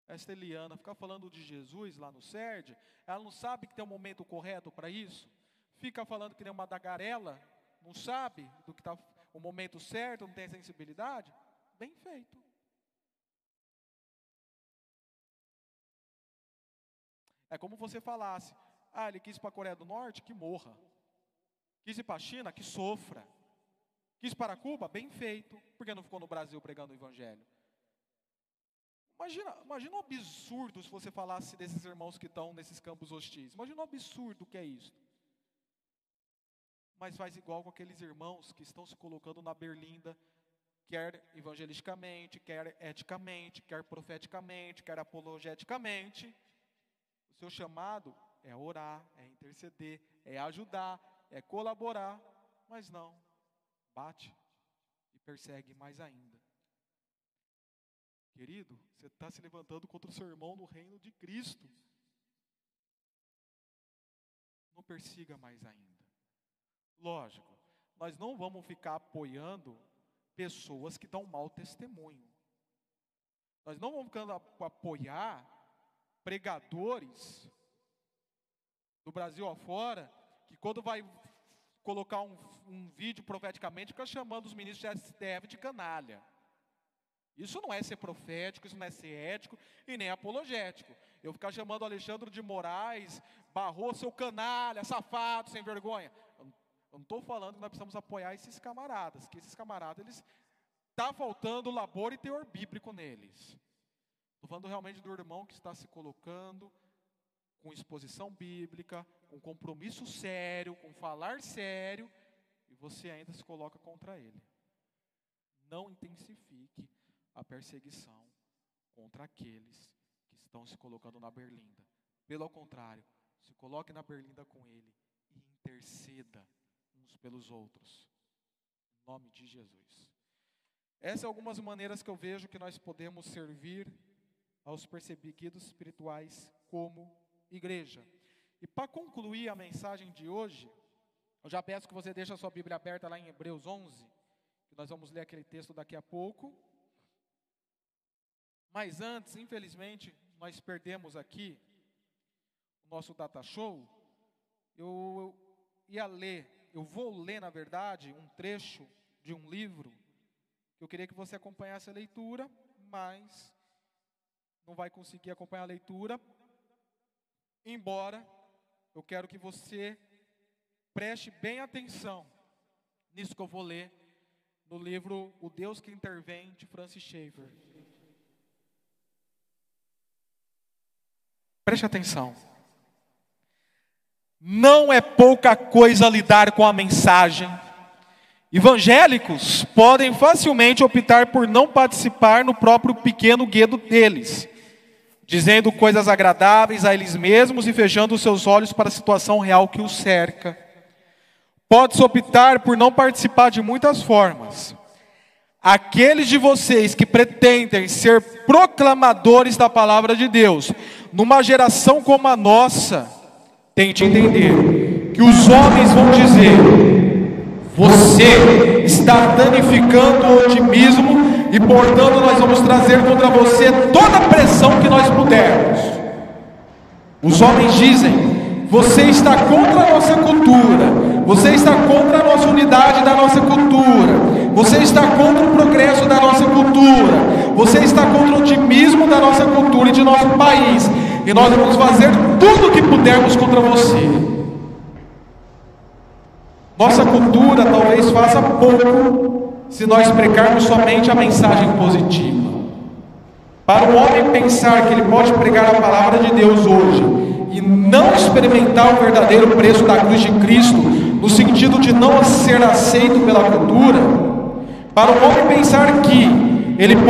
Esta 0.06 0.30
Eliana 0.30 0.76
fica 0.76 0.94
falando 0.94 1.28
de 1.28 1.42
Jesus 1.42 1.96
lá 1.96 2.12
no 2.12 2.22
SERD, 2.22 2.76
ela 3.04 3.22
não 3.22 3.32
sabe 3.32 3.66
que 3.66 3.74
tem 3.74 3.84
um 3.84 3.88
momento 3.88 4.24
correto 4.24 4.70
para 4.70 4.88
isso? 4.88 5.28
Fica 5.74 6.04
falando 6.04 6.36
que 6.36 6.44
nem 6.44 6.52
uma 6.52 6.66
dagarela, 6.66 7.36
não 7.82 7.92
sabe 7.92 8.48
do 8.64 8.72
que 8.72 8.80
está 8.80 8.96
o 9.38 9.40
momento 9.40 9.78
certo, 9.80 10.26
não 10.26 10.34
tem 10.34 10.48
sensibilidade, 10.48 11.32
bem 11.78 11.94
feito. 11.94 12.36
É 17.48 17.56
como 17.56 17.76
você 17.76 18.00
falasse: 18.00 18.54
ah, 18.92 19.08
ele 19.08 19.20
quis 19.20 19.36
ir 19.36 19.40
para 19.40 19.48
a 19.48 19.52
Coreia 19.52 19.76
do 19.76 19.84
Norte, 19.84 20.22
que 20.22 20.34
morra. 20.34 20.76
Quis 21.84 21.96
ir 21.96 22.02
para 22.02 22.16
a 22.16 22.18
China, 22.18 22.52
que 22.52 22.62
sofra. 22.62 23.26
Quis 24.20 24.34
para 24.34 24.56
Cuba, 24.56 24.88
bem 24.88 25.08
feito. 25.08 25.56
Por 25.76 25.86
que 25.86 25.94
não 25.94 26.02
ficou 26.02 26.20
no 26.20 26.26
Brasil 26.26 26.60
pregando 26.60 26.92
o 26.92 26.96
Evangelho? 26.96 27.46
Imagina, 29.14 29.56
imagina 29.64 29.96
um 29.96 30.00
absurdo 30.00 30.82
se 30.82 30.90
você 30.90 31.10
falasse 31.10 31.56
desses 31.56 31.84
irmãos 31.84 32.18
que 32.18 32.26
estão 32.26 32.52
nesses 32.52 32.80
campos 32.80 33.10
hostis. 33.12 33.54
Imagina 33.54 33.80
um 33.80 33.84
absurdo 33.84 34.44
que 34.44 34.58
é 34.58 34.64
isso 34.64 34.92
mas 36.98 37.16
faz 37.16 37.36
igual 37.36 37.62
com 37.62 37.70
aqueles 37.70 38.00
irmãos 38.00 38.52
que 38.52 38.62
estão 38.62 38.84
se 38.84 38.96
colocando 38.96 39.40
na 39.40 39.54
berlinda, 39.54 40.16
quer 40.86 41.22
evangelisticamente, 41.34 42.40
quer 42.40 42.76
eticamente, 42.80 43.62
quer 43.62 43.84
profeticamente, 43.84 44.82
quer 44.82 44.98
apologeticamente. 44.98 46.34
O 47.30 47.34
seu 47.34 47.50
chamado 47.50 48.14
é 48.42 48.54
orar, 48.54 49.08
é 49.16 49.26
interceder, 49.26 50.00
é 50.24 50.38
ajudar, 50.38 51.00
é 51.30 51.40
colaborar, 51.40 52.20
mas 52.66 52.90
não, 52.90 53.14
bate 53.94 54.34
e 55.14 55.18
persegue 55.20 55.74
mais 55.74 56.00
ainda. 56.00 56.38
Querido, 58.32 58.78
você 58.96 59.06
está 59.06 59.30
se 59.30 59.40
levantando 59.40 59.86
contra 59.86 60.10
o 60.10 60.12
seu 60.12 60.26
irmão 60.28 60.56
no 60.56 60.64
reino 60.64 60.98
de 60.98 61.10
Cristo. 61.12 61.68
Não 64.76 64.82
persiga 64.82 65.36
mais 65.36 65.64
ainda. 65.64 65.97
Lógico, 67.00 67.46
nós 67.98 68.16
não 68.16 68.36
vamos 68.36 68.64
ficar 68.66 68.96
apoiando 68.96 69.78
pessoas 70.34 70.96
que 70.96 71.06
dão 71.06 71.24
mau 71.24 71.48
testemunho. 71.50 72.26
Nós 73.64 73.78
não 73.78 73.92
vamos 73.92 74.12
apoiar 74.60 75.46
pregadores 76.24 77.50
do 79.04 79.12
Brasil 79.12 79.48
afora 79.48 80.12
que 80.46 80.56
quando 80.56 80.82
vai 80.82 81.04
colocar 81.82 82.20
um, 82.20 82.36
um 82.66 82.88
vídeo 82.90 83.24
profeticamente 83.24 83.92
fica 83.92 84.06
chamando 84.06 84.46
os 84.46 84.54
ministros 84.54 84.80
de 84.80 85.00
STF 85.00 85.46
de 85.46 85.58
canalha. 85.58 86.22
Isso 87.36 87.60
não 87.60 87.72
é 87.72 87.82
ser 87.82 87.96
profético, 87.96 88.66
isso 88.66 88.76
não 88.76 88.86
é 88.86 88.90
ser 88.90 89.12
ético 89.12 89.56
e 89.86 89.96
nem 89.96 90.10
apologético. 90.10 90.94
Eu 91.22 91.32
ficar 91.32 91.52
chamando 91.52 91.84
Alexandre 91.84 92.30
de 92.30 92.42
Moraes, 92.42 93.22
barrou 93.54 93.94
seu 93.94 94.10
canalha, 94.10 94.82
safado, 94.84 95.48
sem 95.50 95.62
vergonha. 95.62 96.12
Eu 96.98 97.02
não 97.02 97.02
estou 97.04 97.22
falando 97.22 97.54
que 97.54 97.60
nós 97.60 97.68
precisamos 97.68 97.94
apoiar 97.94 98.34
esses 98.34 98.58
camaradas, 98.58 99.28
que 99.28 99.38
esses 99.38 99.54
camaradas, 99.54 100.04
eles 100.04 100.24
está 100.90 101.12
faltando 101.12 101.70
labor 101.70 102.12
e 102.12 102.18
teor 102.18 102.44
bíblico 102.44 102.92
neles. 102.92 103.56
Estou 104.34 104.48
falando 104.48 104.66
realmente 104.66 105.00
do 105.00 105.12
irmão 105.12 105.46
que 105.46 105.54
está 105.54 105.72
se 105.76 105.86
colocando 105.86 106.72
com 107.60 107.72
exposição 107.72 108.32
bíblica, 108.32 109.06
com 109.28 109.40
compromisso 109.40 110.06
sério, 110.06 110.74
com 110.74 110.92
falar 110.92 111.40
sério, 111.40 112.10
e 112.68 112.74
você 112.74 113.10
ainda 113.10 113.32
se 113.32 113.44
coloca 113.44 113.78
contra 113.78 114.18
ele. 114.18 114.42
Não 115.70 115.88
intensifique 115.88 116.90
a 117.32 117.44
perseguição 117.44 118.28
contra 118.96 119.22
aqueles 119.22 119.88
que 120.26 120.34
estão 120.34 120.66
se 120.66 120.76
colocando 120.76 121.20
na 121.20 121.30
berlinda. 121.30 121.80
Pelo 122.26 122.50
contrário, 122.50 123.04
se 123.44 123.54
coloque 123.54 123.92
na 123.92 124.02
berlinda 124.02 124.44
com 124.44 124.66
ele 124.66 124.92
e 125.30 125.38
interceda 125.38 126.44
uns 127.08 127.16
pelos 127.16 127.50
outros. 127.50 128.08
Em 129.02 129.10
nome 129.10 129.30
de 129.30 129.46
Jesus. 129.46 130.08
Essas 131.00 131.20
são 131.20 131.30
algumas 131.30 131.58
maneiras 131.58 132.02
que 132.02 132.10
eu 132.10 132.16
vejo 132.16 132.48
que 132.48 132.58
nós 132.58 132.76
podemos 132.78 133.26
servir 133.26 133.90
aos 134.64 134.84
perseguidos 134.84 135.64
espirituais 135.64 136.52
como 136.68 137.16
igreja. 137.50 138.06
E 138.60 138.66
para 138.66 138.88
concluir 138.88 139.48
a 139.48 139.54
mensagem 139.54 140.12
de 140.12 140.28
hoje, 140.28 140.70
eu 141.42 141.48
já 141.48 141.62
peço 141.62 141.88
que 141.88 141.94
você 141.94 142.12
deixe 142.12 142.32
a 142.32 142.36
sua 142.36 142.50
Bíblia 142.50 142.76
aberta 142.76 143.08
lá 143.08 143.18
em 143.18 143.28
Hebreus 143.28 143.66
11, 143.66 144.04
que 144.68 144.76
nós 144.76 144.90
vamos 144.90 145.10
ler 145.10 145.20
aquele 145.20 145.44
texto 145.44 145.72
daqui 145.72 145.94
a 145.96 146.02
pouco. 146.02 146.52
Mas 148.70 149.00
antes, 149.00 149.36
infelizmente, 149.36 150.14
nós 150.38 150.60
perdemos 150.60 151.16
aqui 151.16 151.58
o 152.84 152.88
nosso 152.94 153.14
data 153.14 153.42
show. 153.42 153.88
Eu, 154.76 155.34
ia 155.88 156.06
ler, 156.06 156.50
eu 156.72 156.84
vou 156.84 157.22
ler, 157.22 157.40
na 157.40 157.50
verdade, 157.50 158.12
um 158.12 158.28
trecho 158.28 158.88
de 159.22 159.32
um 159.34 159.48
livro 159.48 159.92
que 160.76 160.84
eu 160.84 160.88
queria 160.88 161.06
que 161.06 161.14
você 161.14 161.36
acompanhasse 161.36 161.90
a 161.90 161.92
leitura, 161.92 162.48
mas 162.76 163.52
não 164.66 164.74
vai 164.74 164.88
conseguir 164.88 165.30
acompanhar 165.30 165.62
a 165.62 165.66
leitura. 165.66 166.20
Embora 167.64 168.26
eu 168.94 169.02
quero 169.02 169.26
que 169.26 169.38
você 169.38 169.98
preste 170.94 171.30
bem 171.30 171.60
atenção 171.60 172.26
nisso 173.12 173.34
que 173.34 173.42
eu 173.42 173.46
vou 173.46 173.62
ler 173.62 173.92
no 174.70 174.78
livro 174.78 175.34
O 175.40 175.50
Deus 175.50 175.80
que 175.80 175.90
Intervém, 175.90 176.54
de 176.54 176.66
Francis 176.66 177.02
Schaeffer. 177.02 177.48
Preste 181.64 181.84
atenção. 181.84 182.34
Não 184.40 184.92
é 184.92 185.00
pouca 185.00 185.56
coisa 185.56 186.08
lidar 186.08 186.52
com 186.52 186.64
a 186.64 186.72
mensagem. 186.72 187.48
Evangélicos 188.52 189.64
podem 189.74 190.14
facilmente 190.14 190.84
optar 190.84 191.26
por 191.26 191.46
não 191.46 191.66
participar 191.66 192.44
no 192.44 192.54
próprio 192.54 192.94
pequeno 192.94 193.44
guedo 193.44 193.76
deles, 193.76 194.48
dizendo 195.26 195.72
coisas 195.72 196.06
agradáveis 196.06 196.84
a 196.84 196.94
eles 196.94 197.16
mesmos 197.16 197.66
e 197.66 197.72
fechando 197.72 198.14
os 198.14 198.22
seus 198.22 198.46
olhos 198.46 198.72
para 198.72 198.88
a 198.88 198.92
situação 198.92 199.40
real 199.40 199.66
que 199.66 199.82
os 199.82 199.96
cerca. 199.96 200.56
Pode-se 201.68 202.02
optar 202.02 202.60
por 202.60 202.76
não 202.76 202.92
participar 202.92 203.50
de 203.50 203.60
muitas 203.60 204.02
formas. 204.02 204.74
Aqueles 205.60 206.28
de 206.28 206.38
vocês 206.38 206.94
que 206.94 207.04
pretendem 207.04 207.88
ser 207.88 208.22
proclamadores 208.46 209.56
da 209.56 209.68
palavra 209.68 210.14
de 210.14 210.28
Deus, 210.28 210.72
numa 211.12 211.42
geração 211.42 212.00
como 212.00 212.28
a 212.28 212.36
nossa, 212.36 213.17
tente 213.78 214.04
entender 214.04 215.12
que 215.14 215.22
os 215.22 215.48
homens 215.48 215.92
vão 215.92 216.10
dizer: 216.10 216.58
você 217.76 218.82
está 218.84 219.36
danificando 219.36 220.26
o 220.26 220.38
otimismo 220.40 221.46
e, 221.52 221.60
portanto, 221.60 222.18
nós 222.18 222.40
vamos 222.40 222.60
trazer 222.62 222.98
contra 223.04 223.28
você 223.28 223.70
toda 223.92 224.16
a 224.16 224.20
pressão 224.22 224.80
que 224.80 224.88
nós 224.88 225.08
pudermos. 225.10 225.78
Os 227.22 227.40
homens 227.40 227.74
dizem: 227.74 228.66
você 228.68 229.02
está 229.02 229.36
contra 229.36 229.80
a 229.80 229.94
nossa 229.94 230.14
cultura, 230.14 230.86
você 231.24 231.50
está 231.50 231.70
contra 231.72 232.18
a 232.18 232.24
nossa 232.24 232.48
unidade 232.48 233.04
da 233.04 233.14
nossa 233.14 233.40
cultura, 233.40 234.12
você 234.56 234.78
está 234.78 235.02
contra 235.02 235.44
o 235.44 235.54
progresso 235.54 236.04
da 236.06 236.16
nossa 236.16 236.44
cultura, 236.46 237.47
você 237.58 237.80
está 237.80 238.06
contra 238.06 238.36
o 238.36 238.38
otimismo 238.38 239.08
da 239.08 239.18
nossa 239.18 239.44
cultura 239.44 239.88
e 239.88 239.92
de 239.92 240.04
nosso 240.04 240.28
país, 240.38 240.88
e 241.26 241.34
nós 241.34 241.52
vamos 241.52 241.74
fazer 241.74 242.08
tudo 242.38 242.68
o 242.68 242.70
que 242.70 242.80
pudermos 242.80 243.34
contra 243.34 243.58
você. 243.58 244.08
Nossa 246.78 247.04
cultura 247.04 247.64
talvez 247.64 248.12
faça 248.12 248.40
pouco 248.40 249.54
se 249.68 249.86
nós 249.86 250.08
pregarmos 250.12 250.62
somente 250.62 251.10
a 251.10 251.16
mensagem 251.16 251.72
positiva. 251.72 252.48
Para 253.66 253.90
o 253.90 253.96
homem 253.96 254.30
pensar 254.30 254.82
que 254.82 254.92
ele 254.92 255.02
pode 255.02 255.32
pregar 255.32 255.66
a 255.66 255.80
palavra 255.80 256.20
de 256.20 256.32
Deus 256.34 256.64
hoje 256.64 257.02
e 257.50 257.60
não 257.60 258.14
experimentar 258.14 258.94
o 258.94 259.02
verdadeiro 259.02 259.48
preço 259.56 259.82
da 259.82 259.96
cruz 259.96 260.20
de 260.20 260.30
Cristo, 260.30 260.76
no 260.76 261.28
sentido 261.28 261.80
de 261.80 261.92
não 261.92 262.22
ser 262.22 262.62
aceito 262.62 263.18
pela 263.26 263.50
cultura, 263.50 263.98
para 264.94 265.10
o 265.10 265.24
homem 265.24 265.56
pensar 265.56 266.02
que 266.02 266.46
ele 266.78 266.94
pode 266.94 267.08